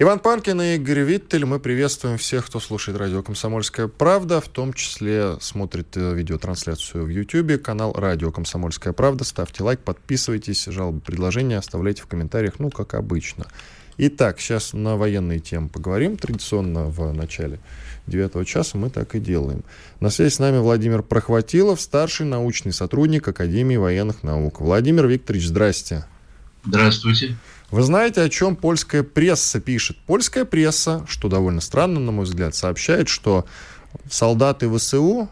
Иван 0.00 0.20
Панкин 0.20 0.62
и 0.62 0.74
Игорь 0.76 1.00
Виттель. 1.00 1.44
Мы 1.44 1.58
приветствуем 1.58 2.18
всех, 2.18 2.46
кто 2.46 2.60
слушает 2.60 2.96
радио 2.98 3.20
«Комсомольская 3.24 3.88
правда», 3.88 4.40
в 4.40 4.46
том 4.46 4.72
числе 4.72 5.36
смотрит 5.40 5.96
э, 5.96 6.14
видеотрансляцию 6.14 7.04
в 7.04 7.08
YouTube, 7.08 7.60
канал 7.60 7.92
«Радио 7.94 8.30
Комсомольская 8.30 8.92
правда». 8.92 9.24
Ставьте 9.24 9.64
лайк, 9.64 9.80
подписывайтесь, 9.80 10.66
жалобы, 10.66 11.00
предложения 11.00 11.58
оставляйте 11.58 12.02
в 12.02 12.06
комментариях, 12.06 12.60
ну, 12.60 12.70
как 12.70 12.94
обычно. 12.94 13.46
Итак, 13.96 14.38
сейчас 14.38 14.72
на 14.72 14.96
военные 14.96 15.40
темы 15.40 15.68
поговорим. 15.68 16.16
Традиционно 16.16 16.84
в 16.84 17.12
начале 17.12 17.58
девятого 18.06 18.44
часа 18.44 18.78
мы 18.78 18.90
так 18.90 19.16
и 19.16 19.18
делаем. 19.18 19.64
На 19.98 20.10
связи 20.10 20.32
с 20.32 20.38
нами 20.38 20.58
Владимир 20.58 21.02
Прохватилов, 21.02 21.80
старший 21.80 22.24
научный 22.24 22.72
сотрудник 22.72 23.26
Академии 23.26 23.76
военных 23.76 24.22
наук. 24.22 24.60
Владимир 24.60 25.08
Викторович, 25.08 25.48
здрасте. 25.48 26.04
Здравствуйте. 26.64 27.36
Вы 27.70 27.82
знаете, 27.82 28.22
о 28.22 28.28
чем 28.30 28.56
польская 28.56 29.02
пресса 29.02 29.60
пишет? 29.60 29.98
Польская 30.06 30.46
пресса, 30.46 31.04
что 31.06 31.28
довольно 31.28 31.60
странно, 31.60 32.00
на 32.00 32.12
мой 32.12 32.24
взгляд, 32.24 32.54
сообщает, 32.54 33.08
что 33.08 33.44
солдаты 34.08 34.70
ВСУ 34.70 35.28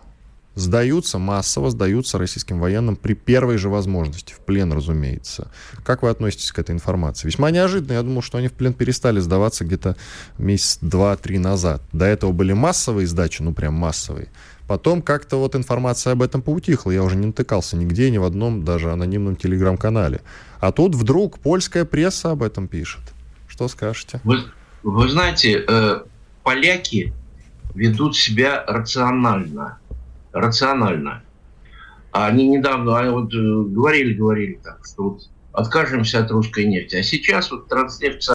сдаются 0.54 1.18
массово, 1.18 1.70
сдаются 1.70 2.18
российским 2.18 2.58
военным 2.58 2.96
при 2.96 3.14
первой 3.14 3.56
же 3.56 3.68
возможности, 3.70 4.34
в 4.34 4.40
плен, 4.40 4.72
разумеется. 4.72 5.50
Как 5.84 6.02
вы 6.02 6.10
относитесь 6.10 6.52
к 6.52 6.58
этой 6.58 6.72
информации? 6.72 7.28
Весьма 7.28 7.50
неожиданно. 7.50 7.92
Я 7.92 8.02
думал, 8.02 8.22
что 8.22 8.38
они 8.38 8.48
в 8.48 8.52
плен 8.52 8.74
перестали 8.74 9.20
сдаваться 9.20 9.64
где-то 9.64 9.96
месяц, 10.38 10.78
два, 10.80 11.16
три 11.16 11.38
назад. 11.38 11.82
До 11.92 12.04
этого 12.04 12.32
были 12.32 12.52
массовые 12.52 13.06
сдачи, 13.06 13.42
ну 13.42 13.54
прям 13.54 13.74
массовые. 13.74 14.28
Потом 14.66 15.00
как-то 15.00 15.36
вот 15.36 15.54
информация 15.54 16.12
об 16.12 16.22
этом 16.22 16.42
поутихла. 16.42 16.90
Я 16.90 17.02
уже 17.04 17.16
не 17.16 17.26
натыкался 17.26 17.76
нигде, 17.76 18.10
ни 18.10 18.18
в 18.18 18.24
одном 18.24 18.64
даже 18.64 18.90
анонимном 18.90 19.36
телеграм-канале. 19.36 20.20
А 20.60 20.72
тут 20.72 20.94
вдруг 20.94 21.38
польская 21.38 21.84
пресса 21.84 22.32
об 22.32 22.42
этом 22.42 22.66
пишет. 22.66 23.02
Что 23.46 23.68
скажете? 23.68 24.20
Вы, 24.24 24.42
вы 24.82 25.08
знаете, 25.08 25.64
э, 25.66 26.00
поляки 26.42 27.12
ведут 27.74 28.16
себя 28.16 28.64
рационально. 28.66 29.78
Рационально. 30.32 31.22
А 32.10 32.26
они 32.26 32.48
недавно 32.48 32.98
они 32.98 33.10
вот, 33.10 33.32
э, 33.32 33.36
говорили, 33.36 34.14
говорили 34.14 34.60
так, 34.64 34.80
что 34.84 35.10
вот 35.10 35.28
откажемся 35.52 36.20
от 36.20 36.30
русской 36.30 36.64
нефти. 36.64 36.96
А 36.96 37.02
сейчас 37.02 37.50
вот 37.50 37.68
транснефть 37.68 38.30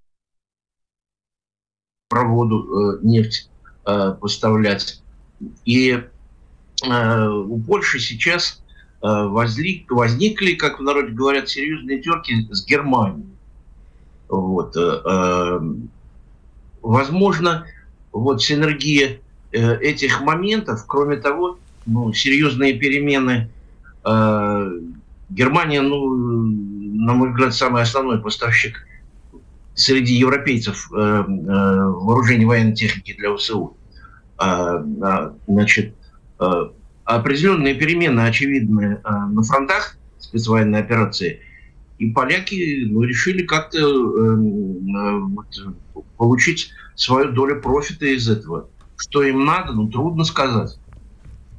проводу 2.07 2.99
э, 2.99 2.99
нефть 3.01 3.49
э, 3.85 4.15
поставлять. 4.19 5.01
И 5.65 6.03
у 6.83 7.59
Польши 7.59 7.99
сейчас 7.99 8.61
Э, 9.03 9.25
возник, 9.25 9.91
возникли, 9.91 10.53
как 10.53 10.79
в 10.79 10.83
народе 10.83 11.11
говорят, 11.11 11.49
серьезные 11.49 12.01
терки 12.01 12.47
с 12.51 12.63
Германией. 12.65 13.25
Вот. 14.29 14.77
Э, 14.77 15.01
э, 15.03 15.59
возможно, 16.81 17.65
вот 18.11 18.43
синергия 18.43 19.19
этих 19.51 20.21
моментов, 20.21 20.85
кроме 20.87 21.17
того, 21.17 21.59
ну, 21.85 22.13
серьезные 22.13 22.73
перемены. 22.73 23.49
Германия, 25.29 25.81
ну, 25.81 26.15
на 26.15 27.13
мой 27.13 27.31
взгляд, 27.31 27.53
самый 27.53 27.81
основной 27.81 28.21
поставщик 28.21 28.87
среди 29.75 30.13
европейцев 30.13 30.89
вооружений 30.89 32.45
военной 32.45 32.75
техники 32.75 33.13
для 33.17 33.35
ВСУ. 33.35 33.75
Значит, 35.47 35.95
определенные 37.05 37.75
перемены 37.75 38.21
очевидны 38.21 39.01
э, 39.03 39.09
на 39.09 39.43
фронтах 39.43 39.97
спецвоенной 40.19 40.79
операции, 40.79 41.41
и 41.97 42.09
поляки 42.11 42.85
ну, 42.89 43.03
решили 43.03 43.45
как-то 43.45 43.79
э, 43.79 43.81
э, 43.81 45.19
вот, 45.19 45.47
получить 46.17 46.71
свою 46.95 47.31
долю 47.31 47.61
профита 47.61 48.05
из 48.05 48.29
этого. 48.29 48.69
Что 48.95 49.23
им 49.23 49.45
надо, 49.45 49.73
ну 49.73 49.87
трудно 49.87 50.23
сказать. 50.23 50.77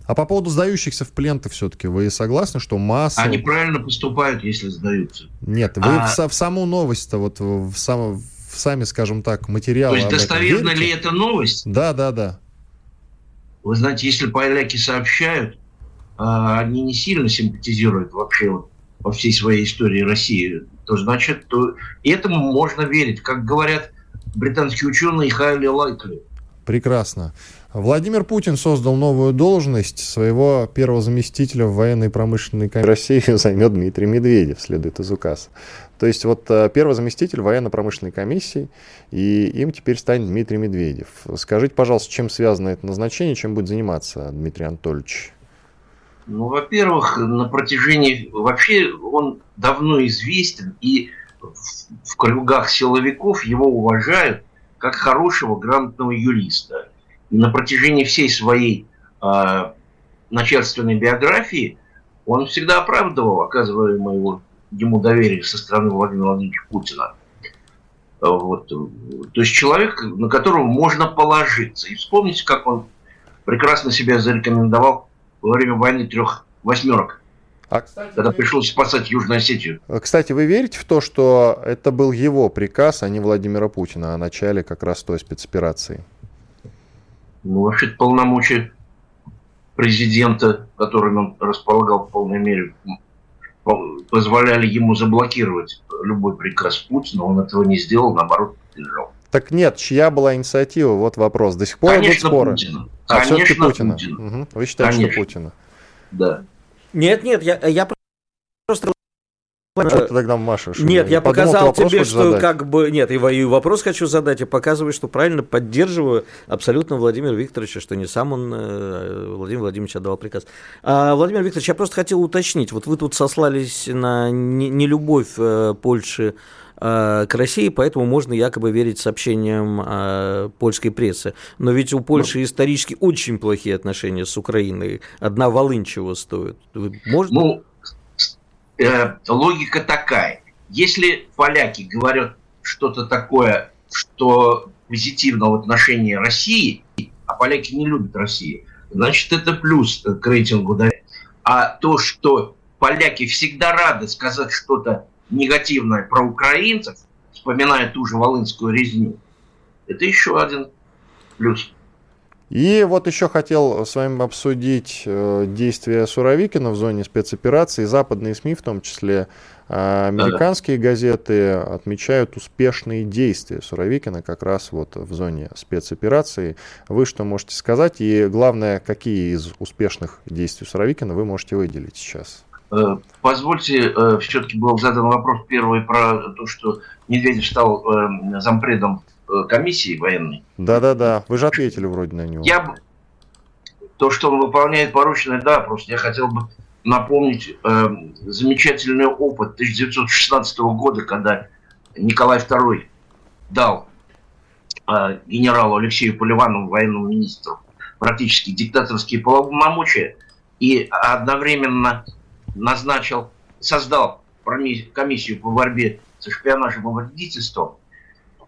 А 0.05 0.15
по 0.15 0.27
поводу 0.27 0.51
сдающихся 0.51 1.05
в 1.05 1.13
плен-то 1.13 1.49
все-таки 1.49 1.87
вы 1.87 2.11
согласны, 2.11 2.61
что 2.61 2.77
масса... 2.79 3.23
Они 3.23 3.39
правильно 3.39 3.81
поступают, 3.81 4.43
если 4.45 4.69
сдаются. 4.69 5.25
Нет, 5.41 5.77
вы 5.77 5.97
а... 5.97 6.07
в, 6.07 6.29
в 6.29 6.35
саму 6.35 6.67
новость-то, 6.67 7.19
вот 7.19 7.41
в, 7.41 7.75
сам, 7.77 8.17
в 8.17 8.59
сами, 8.59 8.85
скажем 8.85 9.23
так, 9.23 9.49
материалы... 9.49 9.97
То 9.97 10.01
есть 10.01 10.11
достоверна 10.11 10.71
ли 10.71 10.89
эта 10.89 11.13
новость? 11.13 11.71
Да, 11.71 11.93
да, 11.93 12.11
да. 12.11 12.41
Вы 13.63 13.77
знаете, 13.77 14.07
если 14.07 14.27
поляки 14.27 14.77
сообщают, 14.77 15.59
а, 16.17 16.61
они 16.61 16.83
не 16.83 16.95
сильно 16.95 17.29
симпатизируют 17.29 18.13
вообще 18.13 18.51
вот 18.51 18.71
во 19.01 19.13
всей 19.13 19.33
своей 19.33 19.65
истории 19.65 20.03
России, 20.03 20.63
то 20.87 20.97
значит, 20.97 21.47
то 21.49 21.75
этому 22.05 22.53
можно 22.53 22.83
верить. 22.83 23.21
Как 23.21 23.45
говорят 23.45 23.91
британские 24.35 24.91
ученые, 24.91 25.31
highly 25.31 25.65
likely. 25.65 26.23
Прекрасно. 26.65 27.35
Владимир 27.75 28.23
Путин 28.25 28.59
создал 28.59 28.97
новую 28.97 29.33
должность. 29.33 29.99
Своего 29.99 30.69
первого 30.73 31.01
заместителя 31.01 31.65
в 31.65 31.75
военной 31.75 32.11
промышленной 32.11 32.69
комиссии 32.69 32.87
России 32.87 33.35
займет 33.37 33.73
Дмитрий 33.73 34.05
Медведев, 34.07 34.61
следует 34.61 35.01
из 35.01 35.11
указа. 35.11 35.49
То 35.99 36.07
есть 36.07 36.27
вот 36.27 36.51
э, 36.51 36.69
первый 36.69 36.93
заместитель 36.93 37.41
военно-промышленной 37.41 38.13
комиссии, 38.13 38.69
и 39.11 39.47
им 39.47 39.73
теперь 39.73 39.97
станет 39.97 40.27
Дмитрий 40.27 40.59
Медведев. 40.59 41.09
Скажите, 41.37 41.75
пожалуйста, 41.75 42.13
чем 42.13 42.29
связано 42.29 42.69
это 42.69 42.85
назначение, 42.87 43.35
чем 43.35 43.55
будет 43.55 43.69
заниматься 43.69 44.29
Дмитрий 44.33 44.67
Анатольевич? 44.67 45.33
Ну, 46.27 46.49
во-первых, 46.49 47.17
на 47.17 47.49
протяжении... 47.49 48.29
Вообще 48.33 48.93
он 48.93 49.41
давно 49.57 50.05
известен, 50.07 50.77
и 50.83 51.09
в 51.41 52.17
кругах 52.17 52.69
силовиков 52.69 53.45
его 53.45 53.65
уважают 53.67 54.45
как 54.77 54.95
хорошего, 54.95 55.57
грамотного 55.57 56.11
юриста. 56.11 56.92
И 57.33 57.37
на 57.37 57.51
протяжении 57.51 58.05
всей 58.05 58.29
своей 58.29 58.87
э, 59.23 59.73
начальственной 60.31 60.97
биографии 60.97 61.79
он 62.27 62.47
всегда 62.47 62.83
оправдывал 62.83 63.41
оказываемое 63.41 64.17
его, 64.17 64.43
ему 64.71 65.01
доверие 65.01 65.43
со 65.43 65.57
стороны 65.57 65.91
Владимира 65.91 66.29
Владимировича 66.29 66.63
Путина. 66.69 67.15
Вот. 68.21 68.69
То 68.69 69.41
есть 69.41 69.53
человек, 69.53 70.01
на 70.03 70.29
которого 70.29 70.65
можно 70.65 71.09
положиться. 71.09 71.89
И 71.89 71.95
вспомните, 71.95 72.45
как 72.45 72.67
он 72.67 72.87
прекрасно 73.47 73.91
себя 73.91 74.19
зарекомендовал 74.19 75.09
во 75.41 75.55
время 75.55 75.75
войны 75.75 76.07
трех 76.07 76.47
восьмерок. 76.63 77.23
А, 77.71 77.81
кстати, 77.81 78.13
когда 78.15 78.31
пришел 78.31 78.63
спасать 78.63 79.11
Южную 79.11 79.39
Осетию. 79.39 79.81
А, 79.89 79.99
кстати, 79.99 80.33
вы 80.33 80.45
верите 80.45 80.79
в 80.79 80.85
то, 80.85 81.01
что 81.01 81.61
это 81.65 81.91
был 81.91 82.13
его 82.13 82.51
приказ, 82.51 83.03
а 83.03 83.09
не 83.09 83.19
Владимира 83.19 83.69
Путина 83.69 84.15
о 84.15 84.19
начале 84.19 84.63
как 84.63 84.83
раз 84.83 85.03
той 85.03 85.19
спецоперации? 85.19 86.05
Ну, 87.45 87.63
вообще 87.63 87.89
полномочия 87.89 88.73
президента, 89.75 90.69
которым 90.77 91.17
он 91.17 91.37
располагал 91.41 92.07
в 92.07 92.11
полной 92.11 92.39
мере, 92.39 92.75
позволяли 94.11 94.67
ему 94.67 94.95
заблокировать 94.95 95.83
любой 96.05 96.37
приказ 96.37 96.79
Путина. 96.79 97.25
Он 97.25 97.41
этого 97.41 97.65
не 97.65 97.79
сделал, 97.79 98.15
наоборот, 98.15 98.57
поддержал. 98.57 99.13
Так 99.31 99.51
нет, 99.51 99.77
чья 99.77 100.11
была 100.11 100.35
инициатива? 100.35 100.93
Вот 100.93 101.17
вопрос. 101.17 101.57
До 101.57 101.65
сих 101.65 101.79
пор 101.79 101.95
Конечно, 101.95 102.13
идут 102.13 102.21
споры. 102.21 102.51
Путина. 102.53 102.89
А 103.09 103.21
все-таки 103.21 103.55
Путина. 103.55 103.95
Путина. 103.95 104.27
Угу. 104.27 104.49
Вы 104.53 104.67
считаете, 104.67 104.97
Конечно. 104.99 105.13
что 105.13 105.21
Путина? 105.23 105.53
Да. 106.11 106.45
Нет, 106.93 107.23
нет, 107.25 107.43
я, 107.43 107.59
я 107.67 107.89
просто 108.67 108.93
что 109.79 110.07
ты 110.07 110.15
тогда 110.15 110.37
машешь? 110.37 110.79
Нет, 110.81 111.09
я 111.09 111.21
показал 111.21 111.73
тебе, 111.73 112.05
что 112.05 112.25
задать. 112.25 112.41
как 112.41 112.69
бы... 112.69 112.91
Нет, 112.91 113.11
и 113.11 113.45
вопрос 113.45 113.83
хочу 113.83 114.07
задать, 114.07 114.41
я 114.41 114.47
показываю, 114.47 114.93
что 114.93 115.09
правильно 115.09 115.43
поддерживаю 115.43 116.25
абсолютно 116.47 116.97
Владимира 116.97 117.35
Викторовича, 117.35 117.81
что 117.81 117.97
не 117.97 118.07
сам 118.07 118.33
он, 118.33 118.53
э, 118.55 119.35
Владимир 119.35 119.61
Владимирович, 119.61 119.97
отдавал 119.97 120.19
приказ. 120.19 120.47
А, 120.83 121.15
Владимир 121.15 121.43
Викторович, 121.43 121.69
я 121.69 121.75
просто 121.75 121.97
хотел 121.97 122.21
уточнить. 122.23 122.73
Вот 122.73 122.87
вы 122.87 122.97
тут 122.97 123.15
сослались 123.15 123.87
на 123.87 124.31
нелюбовь 124.31 125.35
э, 125.39 125.75
Польши 125.81 126.35
Э, 126.85 127.27
к 127.29 127.35
России, 127.37 127.69
поэтому 127.69 128.07
можно 128.07 128.33
якобы 128.33 128.73
верить 128.73 128.99
сообщениям 128.99 129.81
э, 129.87 130.51
польской 130.59 130.91
прессы. 130.91 131.33
Но 131.59 131.71
ведь 131.71 131.93
у 131.93 132.01
Польши 132.01 132.39
ну, 132.39 132.45
исторически 132.45 132.97
очень 132.99 133.39
плохие 133.39 133.77
отношения 133.77 134.27
с 134.27 134.37
Украиной. 134.37 135.01
Одна 135.21 135.49
волынь 135.49 135.85
чего 135.85 136.17
стоит. 136.17 136.57
Можно? 136.75 137.41
Ну, 137.41 137.63
э, 138.83 139.17
логика 139.29 139.81
такая. 139.81 140.43
Если 140.69 141.29
поляки 141.37 141.83
говорят, 141.83 142.37
что-то 142.63 143.07
такое, 143.07 143.73
что 143.93 144.71
позитивно 144.89 145.51
в 145.51 145.55
отношении 145.55 146.15
России, 146.15 146.85
а 147.27 147.35
поляки 147.35 147.75
не 147.75 147.87
любят 147.87 148.15
Россию, 148.17 148.65
значит, 148.91 149.33
это 149.33 149.55
плюс 149.55 150.03
к 150.03 150.27
рейтингу. 150.27 150.75
Да? 150.75 150.89
А 151.43 151.69
то, 151.69 151.99
что 151.99 152.57
поляки 152.79 153.27
всегда 153.27 153.73
рады 153.73 154.09
сказать 154.09 154.53
что-то 154.53 155.07
негативное 155.31 156.03
про 156.03 156.23
украинцев, 156.23 156.97
вспоминая 157.33 157.91
ту 157.91 158.05
же 158.07 158.17
волынскую 158.17 158.73
резню, 158.73 159.19
это 159.87 160.05
еще 160.05 160.41
один 160.41 160.69
плюс. 161.39 161.73
И 162.53 162.85
вот 162.87 163.07
еще 163.07 163.31
хотел 163.31 163.87
с 163.87 163.97
вами 163.97 164.23
обсудить 164.23 165.05
э, 165.07 165.47
действия 165.49 166.07
Суровикина 166.07 166.69
в 166.69 166.77
зоне 166.77 167.03
спецоперации. 167.03 167.87
Западные 167.87 168.35
СМИ, 168.35 168.55
в 168.55 168.61
том 168.61 168.83
числе 168.83 169.27
э, 169.71 170.09
американские 170.09 170.77
да. 170.77 170.83
газеты, 170.83 171.53
отмечают 171.53 172.37
успешные 172.37 173.05
действия 173.05 173.63
Суровикина 173.63 174.21
как 174.21 174.43
раз 174.43 174.71
вот 174.71 174.97
в 174.97 175.15
зоне 175.15 175.49
спецоперации. 175.55 176.57
Вы 176.91 177.07
что 177.07 177.25
можете 177.25 177.55
сказать? 177.55 178.03
И 178.03 178.27
главное, 178.27 178.81
какие 178.81 179.33
из 179.35 179.51
успешных 179.59 180.19
действий 180.27 180.67
Суровикина 180.67 181.15
вы 181.15 181.25
можете 181.25 181.57
выделить 181.57 181.97
сейчас? 181.97 182.45
Э, 182.71 182.99
позвольте, 183.23 183.95
все-таки 184.21 184.59
был 184.59 184.79
задан 184.79 185.07
вопрос 185.07 185.41
первый 185.49 185.81
про 185.81 186.35
то, 186.37 186.45
что 186.45 186.81
Медведев 187.09 187.47
стал 187.47 187.83
э, 187.91 188.41
зампредом 188.41 189.03
комиссии 189.49 189.99
военной. 189.99 190.45
Да-да-да, 190.59 191.25
вы 191.29 191.39
же 191.39 191.47
ответили 191.47 191.87
вроде 191.87 192.17
на 192.17 192.27
него. 192.27 192.43
Я 192.45 192.75
то, 193.97 194.11
что 194.11 194.31
он 194.31 194.41
выполняет 194.41 194.93
порученное, 194.93 195.41
да, 195.41 195.61
просто 195.61 195.93
я 195.93 195.99
хотел 195.99 196.29
бы 196.29 196.49
напомнить 196.85 197.57
э, 197.63 197.89
замечательный 198.23 199.07
опыт 199.07 199.55
1916 199.55 200.59
года, 200.59 201.03
когда 201.03 201.47
Николай 201.97 202.39
II 202.39 202.83
дал 203.51 203.89
э, 204.89 205.19
генералу 205.27 205.77
Алексею 205.77 206.19
Поливанову, 206.19 206.69
военному 206.69 207.09
министру, 207.09 207.61
практически 207.99 208.51
диктаторские 208.51 209.21
полномочия 209.21 210.17
и 210.59 210.89
одновременно 210.91 212.05
назначил, 212.55 213.31
создал 213.61 214.23
комиссию 214.45 215.41
по 215.41 215.51
борьбе 215.51 216.01
со 216.19 216.31
шпионажем 216.31 216.89
и 216.89 217.03
вредительством, 217.03 217.77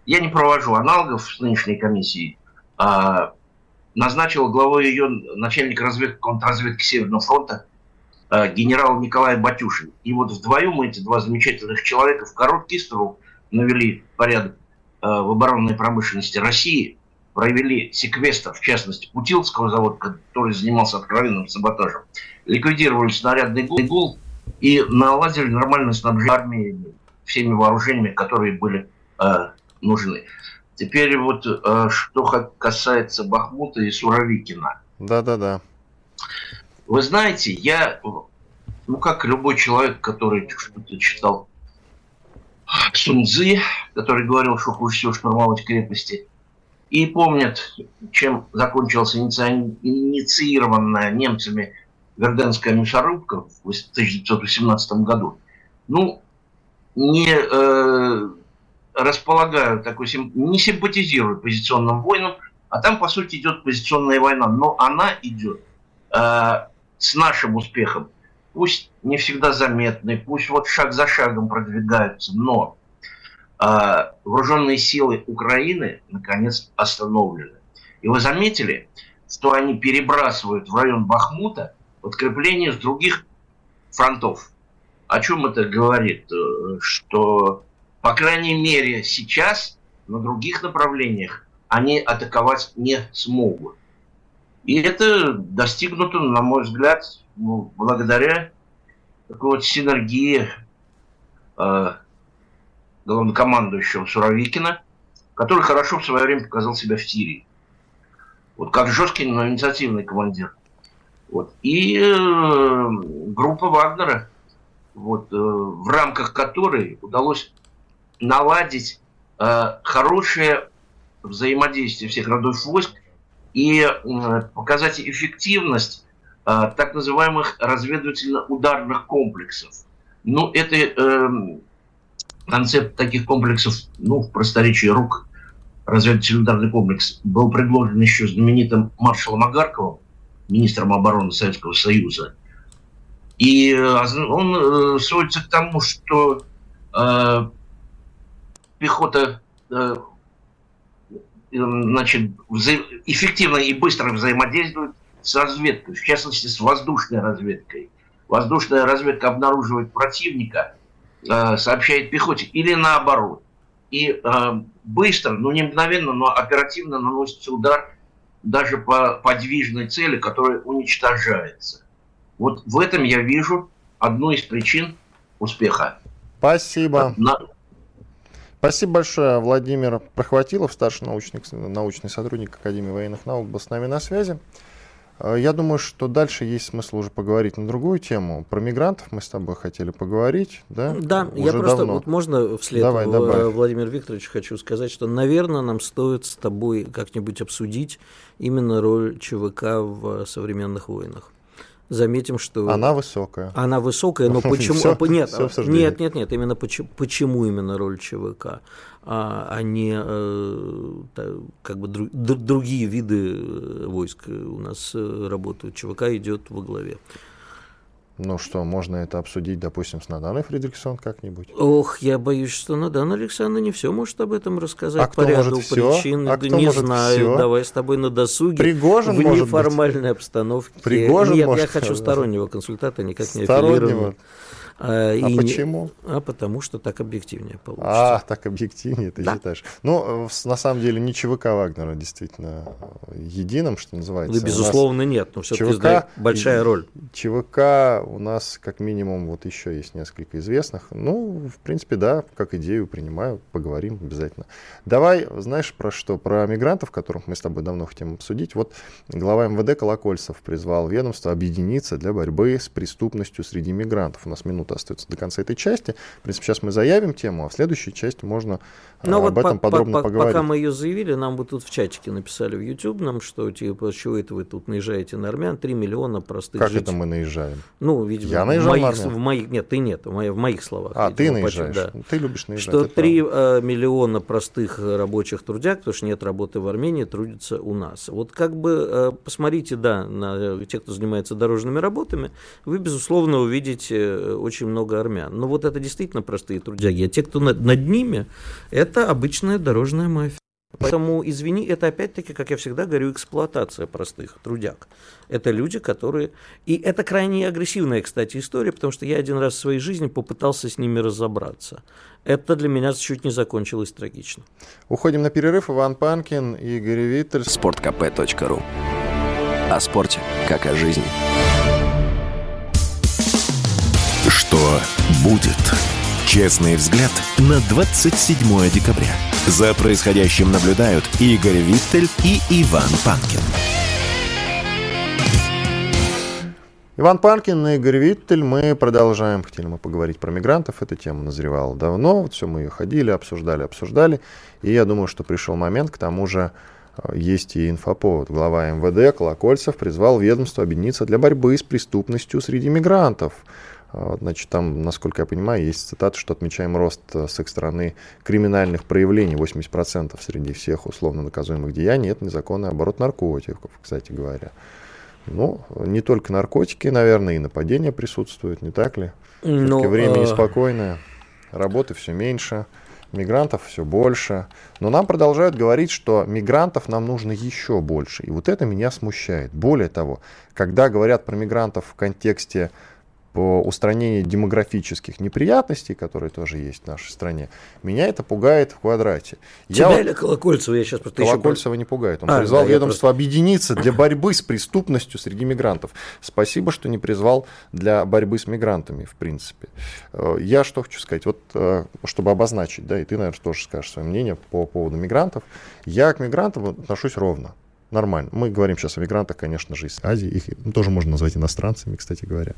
я 0.06 0.20
не 0.20 0.28
провожу 0.28 0.74
аналогов 0.74 1.22
с 1.22 1.40
нынешней 1.40 1.76
комиссией, 1.76 2.38
а 2.76 3.34
назначил 3.94 4.48
главой 4.48 4.86
ее 4.86 5.08
начальник 5.08 5.80
разведки, 5.80 6.18
контрразведки 6.20 6.82
Северного 6.82 7.22
фронта 7.22 7.66
а, 8.28 8.48
генерал 8.48 9.00
Николай 9.00 9.36
Батюшин. 9.36 9.92
И 10.02 10.12
вот 10.12 10.32
вдвоем 10.32 10.80
эти 10.82 11.00
два 11.00 11.20
замечательных 11.20 11.82
человека 11.82 12.26
в 12.26 12.34
короткий 12.34 12.78
срок 12.78 13.18
навели 13.50 14.02
порядок 14.16 14.56
а, 15.00 15.22
в 15.22 15.30
оборонной 15.30 15.74
промышленности 15.74 16.38
России, 16.38 16.98
провели 17.32 17.92
секвестр, 17.92 18.52
в 18.52 18.60
частности, 18.60 19.10
Путилского 19.12 19.68
завода, 19.70 19.96
который 19.96 20.54
занимался 20.54 20.98
откровенным 20.98 21.48
саботажем, 21.48 22.02
ликвидировали 22.46 23.10
снарядный 23.10 23.64
гул 23.64 24.18
и 24.60 24.82
наладили 24.88 25.48
нормальное 25.48 25.92
снабжение 25.92 26.32
армии 26.32 26.78
всеми 27.24 27.52
вооружениями, 27.52 28.10
которые 28.10 28.52
были 28.52 28.88
а, 29.18 29.52
нужны. 29.84 30.24
Теперь 30.74 31.16
вот 31.16 31.46
э, 31.46 31.88
что 31.90 32.50
касается 32.58 33.24
Бахмута 33.24 33.80
и 33.82 33.90
Суровикина. 33.90 34.80
Да-да-да. 34.98 35.60
Вы 36.86 37.02
знаете, 37.02 37.52
я, 37.52 38.00
ну 38.86 38.96
как 38.98 39.24
любой 39.24 39.56
человек, 39.56 40.00
который 40.00 40.48
что-то 40.56 40.98
читал 40.98 41.48
Суньцзы, 42.92 43.60
который 43.94 44.26
говорил, 44.26 44.58
что 44.58 44.72
хуже 44.72 44.96
всего 44.96 45.12
штурмовать 45.12 45.64
крепости, 45.64 46.26
и 46.90 47.06
помнят, 47.06 47.74
чем 48.10 48.46
закончилась 48.52 49.16
инициированная 49.16 51.12
немцами 51.12 51.72
Верденская 52.16 52.74
мясорубка 52.74 53.42
в 53.42 53.60
1918 53.62 54.92
году. 54.98 55.38
Ну, 55.88 56.22
не 56.94 57.28
э, 57.28 58.28
располагаю 58.94 59.82
такой, 59.82 60.06
не 60.34 60.58
симпатизирую 60.58 61.38
позиционным 61.38 62.02
войнам, 62.02 62.36
а 62.68 62.80
там, 62.80 62.98
по 62.98 63.08
сути, 63.08 63.36
идет 63.36 63.62
позиционная 63.64 64.20
война, 64.20 64.48
но 64.48 64.76
она 64.78 65.12
идет 65.22 65.60
э, 66.10 66.66
с 66.98 67.14
нашим 67.14 67.56
успехом. 67.56 68.08
Пусть 68.52 68.90
не 69.02 69.16
всегда 69.16 69.52
заметный, 69.52 70.16
пусть 70.16 70.48
вот 70.48 70.68
шаг 70.68 70.92
за 70.92 71.06
шагом 71.06 71.48
продвигаются, 71.48 72.32
но 72.34 72.76
э, 73.60 74.10
вооруженные 74.24 74.78
силы 74.78 75.24
Украины 75.26 76.00
наконец 76.10 76.70
остановлены. 76.76 77.58
И 78.02 78.08
вы 78.08 78.20
заметили, 78.20 78.88
что 79.28 79.52
они 79.52 79.78
перебрасывают 79.78 80.68
в 80.68 80.74
район 80.74 81.04
Бахмута 81.04 81.74
подкрепление 82.00 82.72
с 82.72 82.76
других 82.76 83.26
фронтов. 83.90 84.50
О 85.08 85.20
чем 85.20 85.46
это 85.46 85.64
говорит? 85.64 86.30
Э, 86.32 86.78
что 86.80 87.64
по 88.04 88.12
крайней 88.12 88.52
мере, 88.52 89.02
сейчас 89.02 89.78
на 90.08 90.18
других 90.18 90.62
направлениях 90.62 91.46
они 91.68 91.98
атаковать 91.98 92.72
не 92.76 92.98
смогут. 93.12 93.76
И 94.64 94.78
это 94.78 95.32
достигнуто, 95.32 96.18
на 96.18 96.42
мой 96.42 96.64
взгляд, 96.64 97.02
ну, 97.36 97.72
благодаря 97.78 98.50
такой 99.26 99.52
вот 99.52 99.64
синергии 99.64 100.46
э, 101.56 101.92
главнокомандующего 103.06 104.04
Суровикина, 104.04 104.82
который 105.32 105.62
хорошо 105.62 105.98
в 105.98 106.04
свое 106.04 106.24
время 106.24 106.44
показал 106.44 106.74
себя 106.74 106.98
в 106.98 107.02
Сирии. 107.02 107.46
Вот 108.58 108.70
как 108.70 108.88
жесткий, 108.88 109.24
но 109.24 109.48
инициативный 109.48 110.04
командир. 110.04 110.54
Вот. 111.30 111.54
И 111.62 111.98
э, 111.98 112.86
группа 113.28 113.70
Вагнера, 113.70 114.28
вот, 114.92 115.32
э, 115.32 115.36
в 115.36 115.88
рамках 115.88 116.34
которой 116.34 116.98
удалось 117.00 117.50
наладить 118.26 119.00
э, 119.38 119.78
хорошее 119.82 120.68
взаимодействие 121.22 122.10
всех 122.10 122.28
родов 122.28 122.64
войск 122.64 122.92
и 123.52 123.80
э, 123.80 124.42
показать 124.54 125.00
эффективность 125.00 126.04
э, 126.46 126.72
так 126.76 126.94
называемых 126.94 127.56
разведывательно-ударных 127.60 129.06
комплексов. 129.06 129.70
Ну, 130.24 130.50
это 130.52 130.76
э, 130.76 131.58
концепт 132.46 132.96
таких 132.96 133.26
комплексов, 133.26 133.74
ну, 133.98 134.20
в 134.20 134.30
просторечии 134.30 134.88
рук, 134.88 135.28
разведывательно-ударный 135.86 136.70
комплекс, 136.70 137.20
был 137.24 137.50
предложен 137.50 138.00
еще 138.00 138.26
знаменитым 138.26 138.90
маршалом 138.98 139.44
Агарковым, 139.44 139.98
министром 140.48 140.92
обороны 140.92 141.30
Советского 141.30 141.72
Союза. 141.72 142.34
И 143.38 143.72
э, 143.72 144.26
он 144.28 144.96
э, 144.96 144.98
сводится 145.00 145.42
к 145.42 145.48
тому, 145.48 145.80
что 145.80 146.44
э, 146.94 147.48
пехота 148.78 149.40
э, 149.70 149.96
значит, 151.50 152.32
эффективно 153.06 153.58
и 153.58 153.74
быстро 153.74 154.12
взаимодействует 154.12 154.92
с 155.22 155.34
разведкой, 155.34 155.94
в 155.94 156.02
частности 156.02 156.46
с 156.46 156.60
воздушной 156.60 157.20
разведкой. 157.20 157.90
Воздушная 158.28 158.84
разведка 158.84 159.28
обнаруживает 159.28 159.92
противника, 159.92 160.74
э, 161.28 161.56
сообщает 161.56 162.10
пехоте 162.10 162.46
или 162.46 162.74
наоборот. 162.74 163.42
И 163.90 164.08
э, 164.10 164.62
быстро, 164.84 165.32
ну 165.32 165.50
не 165.52 165.62
мгновенно, 165.62 166.12
но 166.12 166.26
оперативно 166.26 166.98
наносится 166.98 167.52
удар 167.52 167.94
даже 168.42 168.78
по 168.78 169.14
подвижной 169.14 169.88
цели, 169.88 170.18
которая 170.18 170.60
уничтожается. 170.60 171.82
Вот 172.38 172.62
в 172.66 172.78
этом 172.78 173.04
я 173.04 173.20
вижу 173.20 173.70
одну 173.98 174.32
из 174.32 174.42
причин 174.42 174.96
успеха. 175.38 175.98
Спасибо. 176.38 177.14
На, 177.16 177.38
Спасибо 178.64 178.92
большое. 178.92 179.40
Владимир 179.40 180.00
Прохватилов, 180.14 180.72
старший 180.72 181.06
научный, 181.06 181.42
научный 181.52 182.08
сотрудник 182.08 182.56
Академии 182.56 182.92
военных 182.92 183.26
наук, 183.26 183.46
был 183.46 183.60
с 183.60 183.68
нами 183.68 183.84
на 183.84 184.00
связи. 184.00 184.38
Э, 185.18 185.36
я 185.38 185.52
думаю, 185.52 185.76
что 185.76 186.08
дальше 186.08 186.46
есть 186.46 186.68
смысл 186.68 186.96
уже 186.96 187.10
поговорить 187.10 187.58
на 187.58 187.68
другую 187.68 187.98
тему. 187.98 188.46
Про 188.48 188.60
мигрантов 188.60 189.12
мы 189.12 189.20
с 189.20 189.28
тобой 189.28 189.54
хотели 189.54 189.90
поговорить, 189.90 190.62
да? 190.70 190.96
Да, 190.98 191.28
уже 191.34 191.44
я 191.44 191.52
просто, 191.52 191.76
давно. 191.76 191.92
вот 191.92 192.06
можно 192.06 192.56
вслед 192.56 192.80
Давай, 192.80 193.04
добавь. 193.04 193.52
Владимир 193.52 193.86
Викторович 193.90 194.28
хочу 194.28 194.56
сказать, 194.56 194.90
что, 194.90 195.06
наверное, 195.06 195.60
нам 195.60 195.78
стоит 195.78 196.24
с 196.24 196.34
тобой 196.34 196.84
как-нибудь 196.84 197.42
обсудить 197.42 198.00
именно 198.38 198.80
роль 198.80 199.18
ЧВК 199.18 199.62
в 199.82 200.24
современных 200.24 200.88
войнах 200.88 201.33
заметим, 201.88 202.38
что... 202.38 202.68
Она 202.68 202.92
высокая. 202.92 203.52
Она 203.54 203.80
высокая, 203.80 204.28
но 204.28 204.40
почему... 204.42 204.78
Все, 204.78 204.96
нет, 205.06 205.28
все 205.28 205.62
нет, 205.64 206.00
нет, 206.00 206.14
нет, 206.14 206.32
именно 206.32 206.54
почему, 206.54 206.88
почему 206.96 207.46
именно 207.46 207.78
роль 207.78 207.98
ЧВК, 207.98 208.60
а, 209.02 209.48
а 209.50 209.62
не 209.62 209.94
э, 209.94 211.34
как 211.62 211.78
бы 211.78 211.88
друг, 211.88 212.10
другие 212.10 212.86
виды 212.86 213.34
э, 213.36 213.86
войск 213.86 214.28
у 214.28 214.58
нас 214.60 214.92
э, 214.94 215.28
работают. 215.30 215.74
ЧВК 215.74 216.04
идет 216.04 216.48
во 216.48 216.62
главе. 216.62 216.98
Ну 218.16 218.38
что, 218.38 218.62
можно 218.62 218.96
это 218.96 219.18
обсудить, 219.18 219.58
допустим, 219.58 220.00
с 220.00 220.08
Наданой 220.08 220.44
Фридрихсон 220.44 220.96
как-нибудь? 220.96 221.48
Ох, 221.58 221.98
я 221.98 222.16
боюсь, 222.16 222.52
что 222.52 222.76
Надана 222.76 223.14
Александровна 223.14 223.58
не 223.58 223.72
все 223.72 223.90
может 223.90 224.20
об 224.20 224.32
этом 224.32 224.60
рассказать 224.60 225.02
а 225.02 225.08
по 225.08 225.22
ряду 225.22 225.56
может 225.56 225.68
причин. 225.68 226.28
А 226.28 226.36
да 226.36 226.48
не 226.48 226.70
знаю, 226.70 227.16
все? 227.16 227.36
давай 227.36 227.64
с 227.64 227.72
тобой 227.72 227.96
на 227.96 228.10
досуге. 228.10 228.56
Пригожин, 228.56 229.16
в 229.16 229.18
неформальной 229.18 230.12
обстановке. 230.12 230.78
Пригожин, 230.80 231.34
Нет, 231.34 231.46
может, 231.46 231.64
я 231.64 231.66
хочу 231.68 231.96
стороннего 231.96 232.46
консультанта, 232.46 233.02
никак 233.02 233.34
не 233.34 233.44
Стороннего. 233.44 234.14
А, 234.78 235.10
а 235.10 235.14
и 235.14 235.36
почему? 235.36 235.90
Не, 236.02 236.16
а 236.16 236.20
потому 236.20 236.60
что 236.60 236.78
так 236.78 237.00
объективнее 237.00 237.58
получится. 237.58 238.16
А, 238.16 238.22
так 238.26 238.46
объективнее 238.46 239.10
ты 239.12 239.22
да. 239.22 239.34
считаешь. 239.34 239.64
Ну, 239.82 240.28
на 240.44 240.56
самом 240.56 240.80
деле, 240.80 241.00
не 241.00 241.14
ЧВК 241.14 241.46
Вагнера 241.46 241.94
действительно 241.94 242.68
единым, 243.14 243.76
что 243.76 243.96
называется. 243.96 244.40
Да, 244.40 244.46
безусловно, 244.46 245.02
нет, 245.02 245.30
но 245.34 245.42
все-таки 245.42 245.74
ЧВК, 245.74 246.08
большая 246.16 246.64
роль. 246.64 246.86
ЧВК 247.12 248.02
у 248.04 248.18
нас, 248.18 248.58
как 248.60 248.80
минимум, 248.80 249.26
вот 249.28 249.44
еще 249.44 249.76
есть 249.76 249.94
несколько 249.94 250.38
известных. 250.38 250.88
Ну, 250.90 251.48
в 251.48 251.58
принципе, 251.58 251.96
да, 251.96 252.24
как 252.34 252.54
идею 252.54 252.86
принимаю, 252.86 253.40
поговорим 253.52 253.98
обязательно. 254.02 254.46
Давай, 254.84 255.28
знаешь, 255.38 255.72
про 255.72 255.92
что? 255.92 256.18
Про 256.18 256.46
мигрантов, 256.46 256.90
которых 256.90 257.28
мы 257.28 257.36
с 257.36 257.40
тобой 257.40 257.62
давно 257.62 257.86
хотим 257.86 258.14
обсудить. 258.14 258.54
Вот 258.54 258.72
глава 259.08 259.46
МВД 259.46 259.78
Колокольцев 259.78 260.38
призвал 260.38 260.88
ведомство 260.88 261.30
объединиться 261.30 261.96
для 261.96 262.12
борьбы 262.12 262.58
с 262.58 262.68
преступностью 262.68 263.44
среди 263.44 263.72
мигрантов. 263.72 264.26
У 264.26 264.28
нас 264.28 264.44
минута 264.44 264.63
минуты 264.64 264.74
остается 264.74 265.08
до 265.08 265.16
конца 265.16 265.42
этой 265.42 265.56
части. 265.56 265.94
В 266.18 266.22
принципе, 266.22 266.46
сейчас 266.46 266.62
мы 266.62 266.72
заявим 266.72 267.14
тему, 267.14 267.44
а 267.44 267.48
в 267.48 267.52
следующей 267.52 267.92
части 267.92 268.24
можно 268.24 268.60
Но 269.02 269.18
об 269.18 269.34
вот 269.34 269.38
этом 269.38 269.58
по, 269.58 269.70
подробно 269.70 269.98
по, 269.98 270.02
поговорить. 270.04 270.32
Пока 270.34 270.42
мы 270.42 270.56
ее 270.56 270.72
заявили, 270.72 271.14
нам 271.14 271.36
бы 271.36 271.44
тут 271.44 271.62
в 271.64 271.70
чатике 271.70 272.10
написали 272.10 272.56
в 272.56 272.60
YouTube 272.60 273.00
нам, 273.00 273.20
что 273.20 273.50
типа, 273.50 273.92
чего 273.92 274.16
это 274.16 274.34
вы 274.34 274.44
тут 274.44 274.68
наезжаете 274.68 275.16
на 275.16 275.28
армян, 275.28 275.56
3 275.56 275.74
миллиона 275.74 276.20
простых 276.20 276.60
Как 276.60 276.70
жителей. 276.70 276.84
это 276.84 276.92
мы 276.92 277.06
наезжаем? 277.06 277.62
Ну, 277.80 278.04
видимо, 278.04 278.30
Я 278.30 278.44
наезжал 278.44 278.74
в 278.74 278.80
моих, 278.80 278.82
на 278.82 278.88
армян? 278.88 279.14
в 279.14 279.18
моих, 279.18 279.50
нет, 279.50 279.68
ты 279.68 279.78
нет, 279.78 280.06
в 280.06 280.12
моих, 280.12 280.32
в 280.32 280.36
моих 280.36 280.62
словах. 280.62 280.92
А, 280.94 281.10
видимо, 281.10 281.36
ты 281.36 281.42
наезжаешь, 281.42 281.76
да. 281.76 281.92
ты 282.08 282.18
любишь 282.18 282.48
наезжать. 282.48 282.68
Что 282.68 282.84
3 282.84 283.22
правда. 283.22 283.58
Э, 283.58 283.60
миллиона 283.62 284.20
простых 284.20 284.78
рабочих 284.78 285.42
трудяг, 285.42 285.78
потому 285.78 285.94
что 285.94 286.06
нет 286.06 286.22
работы 286.22 286.60
в 286.60 286.68
Армении, 286.68 287.04
трудятся 287.04 287.60
у 287.60 287.74
нас. 287.74 288.08
Вот 288.08 288.32
как 288.32 288.56
бы 288.56 288.88
э, 288.90 289.12
посмотрите, 289.24 289.76
да, 289.76 290.06
на 290.06 290.64
тех, 290.64 290.82
кто 290.82 290.92
занимается 290.92 291.34
дорожными 291.34 291.78
работами, 291.78 292.30
вы, 292.64 292.78
безусловно, 292.78 293.38
увидите 293.38 293.96
э, 293.96 294.34
очень 294.54 294.68
много 294.68 295.00
армян. 295.00 295.36
Но 295.36 295.48
вот 295.48 295.64
это 295.64 295.80
действительно 295.80 296.22
простые 296.22 296.60
трудяги. 296.60 297.04
А 297.04 297.08
те, 297.08 297.22
кто 297.22 297.40
над, 297.40 297.60
над 297.60 297.88
ними, 297.88 298.26
это 298.70 299.10
обычная 299.10 299.58
дорожная 299.58 300.08
мафия. 300.08 300.38
Поэтому, 300.76 301.22
извини, 301.24 301.66
это 301.66 301.86
опять-таки, 301.86 302.32
как 302.32 302.50
я 302.50 302.56
всегда 302.56 302.84
говорю, 302.84 303.12
эксплуатация 303.12 303.86
простых 303.86 304.38
трудяг. 304.42 304.88
Это 305.28 305.52
люди, 305.52 305.78
которые... 305.78 306.32
И 306.66 306.74
это 306.74 307.04
крайне 307.04 307.46
агрессивная, 307.46 308.02
кстати, 308.02 308.38
история, 308.38 308.72
потому 308.72 308.90
что 308.90 309.06
я 309.06 309.18
один 309.18 309.38
раз 309.38 309.54
в 309.54 309.58
своей 309.58 309.78
жизни 309.78 310.08
попытался 310.08 310.68
с 310.68 310.76
ними 310.76 310.98
разобраться. 310.98 311.84
Это 312.24 312.56
для 312.56 312.68
меня 312.68 312.92
чуть 312.92 313.24
не 313.24 313.30
закончилось 313.30 313.92
трагично. 313.92 314.42
Уходим 314.88 315.22
на 315.22 315.30
перерыв. 315.30 315.70
Иван 315.70 315.94
Панкин, 315.94 316.56
Игорь 316.56 317.02
Виттель. 317.02 317.44
Спорткп.ру 317.44 318.62
О 319.70 319.80
спорте, 319.80 320.18
как 320.48 320.66
о 320.66 320.74
жизни. 320.74 321.04
Что 324.54 324.78
будет? 325.24 325.74
Честный 326.26 326.76
взгляд 326.76 327.10
на 327.38 327.58
27 327.68 328.38
декабря. 328.70 329.12
За 329.48 329.74
происходящим 329.74 330.52
наблюдают 330.52 331.02
Игорь 331.18 331.56
Виттель 331.56 332.08
и 332.22 332.38
Иван 332.62 332.88
Панкин. 333.04 333.40
Иван 336.96 337.18
Панкин 337.18 337.66
и 337.66 337.74
Игорь 337.74 337.96
Виттель. 337.96 338.44
Мы 338.44 338.76
продолжаем. 338.76 339.42
Хотели 339.42 339.66
мы 339.66 339.78
поговорить 339.78 340.20
про 340.20 340.30
мигрантов. 340.30 340.82
Эта 340.82 340.94
тема 340.94 341.24
назревала 341.24 341.74
давно. 341.74 342.22
Вот 342.22 342.34
все 342.34 342.46
мы 342.46 342.60
ее 342.60 342.70
ходили, 342.70 343.10
обсуждали, 343.10 343.64
обсуждали. 343.64 344.20
И 344.62 344.72
я 344.72 344.84
думаю, 344.84 345.08
что 345.08 345.24
пришел 345.24 345.56
момент. 345.56 345.90
К 345.90 345.98
тому 345.98 346.28
же 346.28 346.52
э, 347.02 347.16
есть 347.16 347.56
и 347.56 347.68
инфоповод. 347.68 348.30
Глава 348.30 348.70
МВД 348.70 349.16
Колокольцев 349.16 349.76
призвал 349.76 350.20
ведомство 350.20 350.62
объединиться 350.62 351.06
для 351.06 351.18
борьбы 351.18 351.58
с 351.58 351.64
преступностью 351.64 352.40
среди 352.40 352.68
мигрантов. 352.68 353.32
А, 353.96 354.16
значит, 354.20 354.48
там, 354.48 354.82
насколько 354.82 355.22
я 355.22 355.26
понимаю, 355.26 355.64
есть 355.64 355.86
цитата, 355.88 356.18
что 356.18 356.32
отмечаем 356.32 356.76
рост 356.76 357.00
э, 357.14 357.28
с 357.28 357.38
их 357.38 357.48
стороны 357.48 357.94
криминальных 358.24 358.84
проявлений 358.84 359.36
80% 359.36 360.18
среди 360.20 360.52
всех 360.52 360.86
условно 360.86 361.22
наказуемых 361.22 361.72
деяний. 361.72 362.10
Это 362.10 362.24
незаконный 362.24 362.70
оборот 362.70 362.98
наркотиков, 362.98 363.70
кстати 363.80 364.10
говоря. 364.10 364.50
Ну, 365.26 365.60
не 365.86 366.00
только 366.00 366.32
наркотики, 366.32 366.88
наверное, 366.88 367.36
и 367.36 367.38
нападения 367.38 367.92
присутствуют, 367.92 368.62
не 368.62 368.72
так 368.72 368.96
ли? 368.96 369.12
Но, 369.42 369.80
ну, 369.82 369.88
время 369.88 370.16
э... 370.16 370.22
неспокойное, 370.22 370.98
работы 371.52 371.94
все 371.94 372.12
меньше, 372.12 372.66
мигрантов 373.12 373.64
все 373.64 373.84
больше. 373.84 374.48
Но 374.80 374.90
нам 374.90 375.06
продолжают 375.06 375.54
говорить, 375.54 375.92
что 375.92 376.24
мигрантов 376.26 376.88
нам 376.88 377.06
нужно 377.06 377.30
еще 377.30 377.80
больше. 377.80 378.24
И 378.24 378.30
вот 378.30 378.48
это 378.48 378.66
меня 378.66 378.90
смущает. 378.90 379.52
Более 379.52 379.88
того, 379.88 380.20
когда 380.52 380.88
говорят 380.88 381.24
про 381.24 381.36
мигрантов 381.36 381.84
в 381.86 381.94
контексте 381.94 382.72
по 383.34 383.60
устранению 383.60 384.22
демографических 384.22 385.18
неприятностей, 385.18 385.94
которые 385.94 386.30
тоже 386.30 386.58
есть 386.58 386.84
в 386.84 386.86
нашей 386.86 387.10
стране, 387.10 387.50
меня 387.82 388.06
это 388.06 388.22
пугает 388.22 388.70
в 388.70 388.78
квадрате. 388.78 389.38
Тебя 389.68 389.90
я 389.90 390.00
или 390.00 390.12
Колокольцева? 390.12 390.76
Я 390.76 390.84
сейчас 390.84 391.00
просто 391.00 391.24
Колокольцева 391.24 391.72
еще... 391.72 391.78
не 391.78 391.84
пугает. 391.84 392.22
Он 392.22 392.30
а, 392.30 392.38
призвал 392.38 392.62
да, 392.62 392.68
ведомство 392.68 393.08
просто... 393.08 393.10
объединиться 393.10 393.74
для 393.74 393.92
борьбы 393.92 394.32
с 394.32 394.40
преступностью 394.40 395.18
среди 395.18 395.44
мигрантов. 395.44 395.90
Спасибо, 396.20 396.70
что 396.70 396.88
не 396.88 396.96
призвал 396.96 397.48
для 397.72 398.04
борьбы 398.04 398.38
с 398.38 398.46
мигрантами, 398.46 399.04
в 399.04 399.16
принципе. 399.16 399.66
Э, 400.12 400.36
я 400.40 400.62
что 400.62 400.84
хочу 400.84 401.00
сказать, 401.00 401.26
вот 401.26 401.40
э, 401.54 401.86
чтобы 402.04 402.30
обозначить, 402.30 402.86
да, 402.86 403.00
и 403.00 403.04
ты, 403.04 403.18
наверное, 403.18 403.40
тоже 403.42 403.64
скажешь 403.64 403.90
свое 403.90 404.08
мнение 404.08 404.36
по 404.36 404.64
поводу 404.64 404.96
мигрантов. 404.96 405.42
Я 405.86 406.12
к 406.12 406.20
мигрантам 406.20 406.66
отношусь 406.66 407.16
ровно 407.16 407.56
нормально. 407.90 408.30
Мы 408.32 408.50
говорим 408.50 408.78
сейчас 408.78 408.96
о 408.96 409.00
мигрантах, 409.00 409.36
конечно 409.36 409.74
же, 409.74 409.88
из 409.88 409.98
Азии. 410.04 410.28
Их 410.28 410.44
тоже 410.72 410.90
можно 410.90 411.12
назвать 411.12 411.36
иностранцами, 411.36 411.96
кстати 411.96 412.24
говоря. 412.24 412.54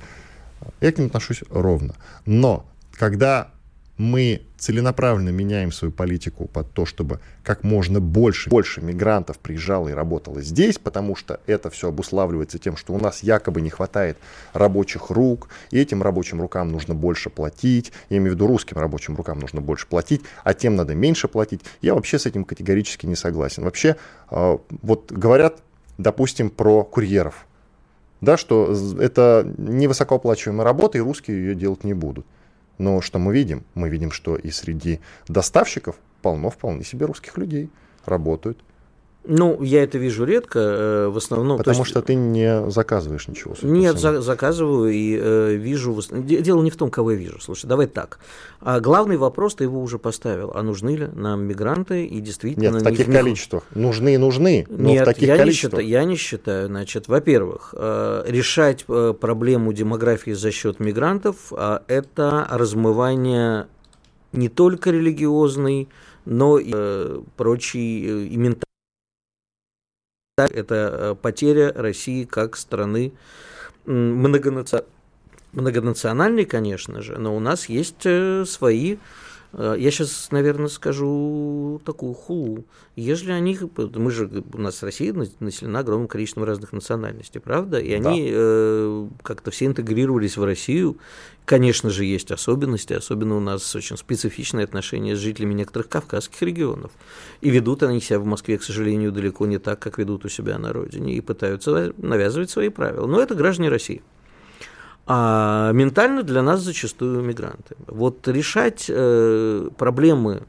Я 0.80 0.92
к 0.92 0.98
ним 0.98 1.08
отношусь 1.08 1.42
ровно. 1.50 1.94
Но 2.24 2.66
когда 2.92 3.50
мы 3.98 4.42
целенаправленно 4.58 5.30
меняем 5.30 5.72
свою 5.72 5.92
политику 5.92 6.46
под 6.46 6.70
то, 6.72 6.86
чтобы 6.86 7.20
как 7.42 7.62
можно 7.62 8.00
больше, 8.00 8.50
больше 8.50 8.80
мигрантов 8.80 9.38
приезжало 9.38 9.88
и 9.88 9.92
работало 9.92 10.42
здесь, 10.42 10.78
потому 10.78 11.16
что 11.16 11.40
это 11.46 11.70
все 11.70 11.88
обуславливается 11.88 12.58
тем, 12.58 12.76
что 12.76 12.92
у 12.92 12.98
нас 12.98 13.22
якобы 13.22 13.60
не 13.60 13.70
хватает 13.70 14.18
рабочих 14.52 15.10
рук, 15.10 15.48
и 15.70 15.78
этим 15.78 16.02
рабочим 16.02 16.40
рукам 16.40 16.70
нужно 16.72 16.94
больше 16.94 17.30
платить, 17.30 17.92
я 18.10 18.18
имею 18.18 18.32
в 18.32 18.34
виду 18.34 18.46
русским 18.46 18.78
рабочим 18.78 19.16
рукам 19.16 19.38
нужно 19.38 19.60
больше 19.60 19.86
платить, 19.86 20.22
а 20.44 20.52
тем 20.54 20.76
надо 20.76 20.94
меньше 20.94 21.28
платить. 21.28 21.62
Я 21.80 21.94
вообще 21.94 22.18
с 22.18 22.26
этим 22.26 22.44
категорически 22.44 23.06
не 23.06 23.16
согласен. 23.16 23.64
Вообще, 23.64 23.96
а, 24.28 24.58
вот 24.82 25.12
говорят, 25.12 25.62
допустим, 25.98 26.50
про 26.50 26.84
курьеров 26.84 27.46
да, 28.20 28.36
что 28.36 28.74
это 28.98 29.46
невысокооплачиваемая 29.58 30.64
работа, 30.64 30.98
и 30.98 31.00
русские 31.00 31.38
ее 31.38 31.54
делать 31.54 31.84
не 31.84 31.94
будут. 31.94 32.26
Но 32.78 33.00
что 33.00 33.18
мы 33.18 33.32
видим? 33.32 33.64
Мы 33.74 33.88
видим, 33.88 34.10
что 34.10 34.36
и 34.36 34.50
среди 34.50 35.00
доставщиков 35.28 35.96
полно 36.22 36.50
вполне 36.50 36.84
себе 36.84 37.06
русских 37.06 37.38
людей 37.38 37.70
работают. 38.04 38.58
Ну, 39.28 39.60
я 39.62 39.82
это 39.82 39.98
вижу 39.98 40.24
редко, 40.24 40.58
э, 40.58 41.08
в 41.08 41.16
основном... 41.16 41.58
Потому 41.58 41.78
есть, 41.78 41.90
что 41.90 42.02
ты 42.02 42.14
не 42.14 42.70
заказываешь 42.70 43.26
ничего. 43.28 43.54
Нет, 43.62 43.98
за, 43.98 44.20
заказываю 44.20 44.92
и 44.92 45.18
э, 45.20 45.54
вижу... 45.56 46.00
Дело 46.10 46.62
не 46.62 46.70
в 46.70 46.76
том, 46.76 46.90
кого 46.90 47.12
я 47.12 47.16
вижу. 47.16 47.40
Слушай, 47.40 47.66
давай 47.66 47.86
так. 47.86 48.18
А 48.60 48.80
главный 48.80 49.16
вопрос 49.16 49.56
ты 49.56 49.64
его 49.64 49.82
уже 49.82 49.98
поставил. 49.98 50.52
А 50.54 50.62
нужны 50.62 50.96
ли 50.96 51.08
нам 51.14 51.44
мигранты 51.44 52.06
и 52.06 52.20
действительно... 52.20 52.74
Нет, 52.74 52.82
в 52.82 52.84
таких 52.84 53.08
них... 53.08 53.16
количествах. 53.16 53.64
Нужны 53.74 54.14
и 54.14 54.18
нужны, 54.18 54.66
но 54.68 54.90
Нет, 54.90 55.02
в 55.02 55.04
таких 55.06 55.28
я 55.28 55.36
количествах. 55.36 55.82
Не 55.82 55.86
считаю, 55.86 56.02
я 56.02 56.04
не 56.04 56.16
считаю. 56.16 56.66
Значит, 56.68 57.08
во-первых, 57.08 57.74
э, 57.76 58.24
решать 58.28 58.84
э, 58.88 59.14
проблему 59.18 59.72
демографии 59.72 60.32
за 60.32 60.52
счет 60.52 60.78
мигрантов 60.78 61.52
э,– 61.52 61.80
это 61.88 62.46
размывание 62.50 63.66
не 64.32 64.48
только 64.48 64.90
религиозной, 64.90 65.88
но 66.24 66.58
и 66.58 66.70
э, 66.72 67.20
прочей 67.36 68.06
э, 68.06 68.24
и 68.24 68.36
ментальной 68.36 68.65
это 70.44 70.74
э, 70.74 71.14
потеря 71.14 71.72
России 71.74 72.24
как 72.24 72.56
страны 72.56 73.14
многонациональной, 73.86 76.44
конечно 76.44 77.00
же, 77.00 77.16
но 77.16 77.34
у 77.34 77.40
нас 77.40 77.70
есть 77.70 78.04
э, 78.04 78.44
свои 78.44 78.98
я 79.52 79.90
сейчас, 79.90 80.28
наверное, 80.30 80.68
скажу 80.68 81.80
такую 81.84 82.14
хулу. 82.14 82.64
Если 82.94 83.30
они, 83.30 83.58
мы 83.94 84.10
же, 84.10 84.30
у 84.52 84.58
нас 84.58 84.82
Россия 84.82 85.14
населена 85.40 85.80
огромным 85.80 86.08
количеством 86.08 86.44
разных 86.44 86.72
национальностей, 86.72 87.40
правда? 87.40 87.78
И 87.78 87.98
да. 87.98 88.10
они 88.10 88.30
э, 88.32 89.08
как-то 89.22 89.50
все 89.50 89.66
интегрировались 89.66 90.36
в 90.36 90.44
Россию. 90.44 90.98
Конечно 91.44 91.90
же, 91.90 92.04
есть 92.04 92.32
особенности, 92.32 92.92
особенно 92.92 93.36
у 93.36 93.40
нас 93.40 93.74
очень 93.76 93.96
специфичные 93.96 94.64
отношения 94.64 95.14
с 95.14 95.20
жителями 95.20 95.54
некоторых 95.54 95.88
кавказских 95.88 96.42
регионов. 96.42 96.90
И 97.40 97.50
ведут 97.50 97.82
они 97.82 98.00
себя 98.00 98.18
в 98.18 98.24
Москве, 98.24 98.58
к 98.58 98.62
сожалению, 98.62 99.12
далеко 99.12 99.46
не 99.46 99.58
так, 99.58 99.78
как 99.78 99.98
ведут 99.98 100.24
у 100.24 100.28
себя 100.28 100.58
на 100.58 100.72
родине, 100.72 101.14
и 101.14 101.20
пытаются 101.20 101.94
навязывать 101.98 102.50
свои 102.50 102.68
правила. 102.68 103.06
Но 103.06 103.20
это 103.20 103.34
граждане 103.34 103.68
России. 103.68 104.02
А 105.06 105.70
ментально 105.72 106.22
для 106.22 106.42
нас 106.42 106.60
зачастую 106.62 107.22
мигранты. 107.22 107.76
Вот 107.86 108.26
решать 108.26 108.86
э, 108.88 109.68
проблемы 109.76 110.42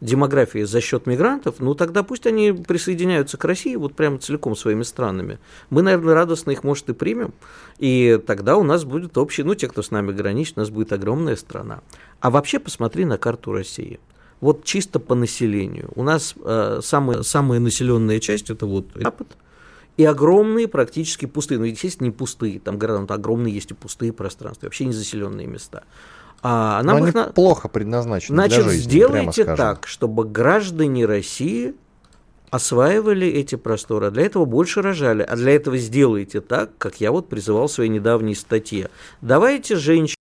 демографии 0.00 0.64
за 0.64 0.80
счет 0.80 1.06
мигрантов, 1.06 1.56
ну 1.60 1.74
тогда 1.74 2.02
пусть 2.02 2.26
они 2.26 2.52
присоединяются 2.52 3.38
к 3.38 3.44
России 3.44 3.76
вот 3.76 3.94
прямо 3.94 4.18
целиком 4.18 4.56
своими 4.56 4.82
странами. 4.82 5.38
Мы, 5.70 5.82
наверное, 5.82 6.14
радостно 6.14 6.50
их, 6.50 6.64
может, 6.64 6.88
и 6.90 6.92
примем, 6.92 7.32
и 7.78 8.20
тогда 8.26 8.56
у 8.56 8.64
нас 8.64 8.84
будет 8.84 9.16
общий, 9.16 9.44
ну 9.44 9.54
те, 9.54 9.68
кто 9.68 9.82
с 9.82 9.90
нами 9.90 10.12
граничит, 10.12 10.58
у 10.58 10.60
нас 10.60 10.70
будет 10.70 10.92
огромная 10.92 11.36
страна. 11.36 11.80
А 12.20 12.30
вообще 12.30 12.58
посмотри 12.58 13.04
на 13.04 13.16
карту 13.16 13.52
России. 13.52 14.00
Вот 14.40 14.64
чисто 14.64 14.98
по 14.98 15.14
населению. 15.14 15.90
У 15.94 16.02
нас 16.02 16.34
э, 16.44 16.80
самая, 16.82 17.22
самая 17.22 17.60
населенная 17.60 18.20
часть 18.20 18.50
это 18.50 18.66
вот 18.66 18.88
Запад, 18.94 19.28
и 19.96 20.04
огромные 20.04 20.68
практически 20.68 21.26
пустые, 21.26 21.58
ну, 21.58 21.64
естественно, 21.64 22.06
не 22.06 22.12
пустые, 22.12 22.60
там 22.60 22.78
города, 22.78 23.06
там 23.06 23.16
огромные 23.16 23.54
есть 23.54 23.70
и 23.70 23.74
пустые 23.74 24.12
пространства, 24.12 24.66
вообще 24.66 24.86
незаселенные 24.86 25.46
места. 25.46 25.84
А 26.42 26.82
нам 26.82 26.98
Но 26.98 27.08
их 27.08 27.14
они 27.14 27.26
на... 27.26 27.32
плохо 27.32 27.68
предназначены 27.68 28.36
Значит, 28.36 28.64
для 28.64 28.72
жизни, 28.72 28.90
сделайте 28.90 29.44
так, 29.44 29.86
чтобы 29.86 30.24
граждане 30.24 31.06
России 31.06 31.74
осваивали 32.50 33.26
эти 33.26 33.54
просторы, 33.54 34.06
а 34.06 34.10
для 34.10 34.26
этого 34.26 34.44
больше 34.44 34.82
рожали. 34.82 35.22
А 35.22 35.36
для 35.36 35.52
этого 35.56 35.76
сделайте 35.78 36.40
так, 36.40 36.76
как 36.78 37.00
я 37.00 37.10
вот 37.10 37.28
призывал 37.28 37.66
в 37.66 37.72
своей 37.72 37.90
недавней 37.90 38.34
статье. 38.34 38.90
Давайте 39.22 39.76
женщин 39.76 40.14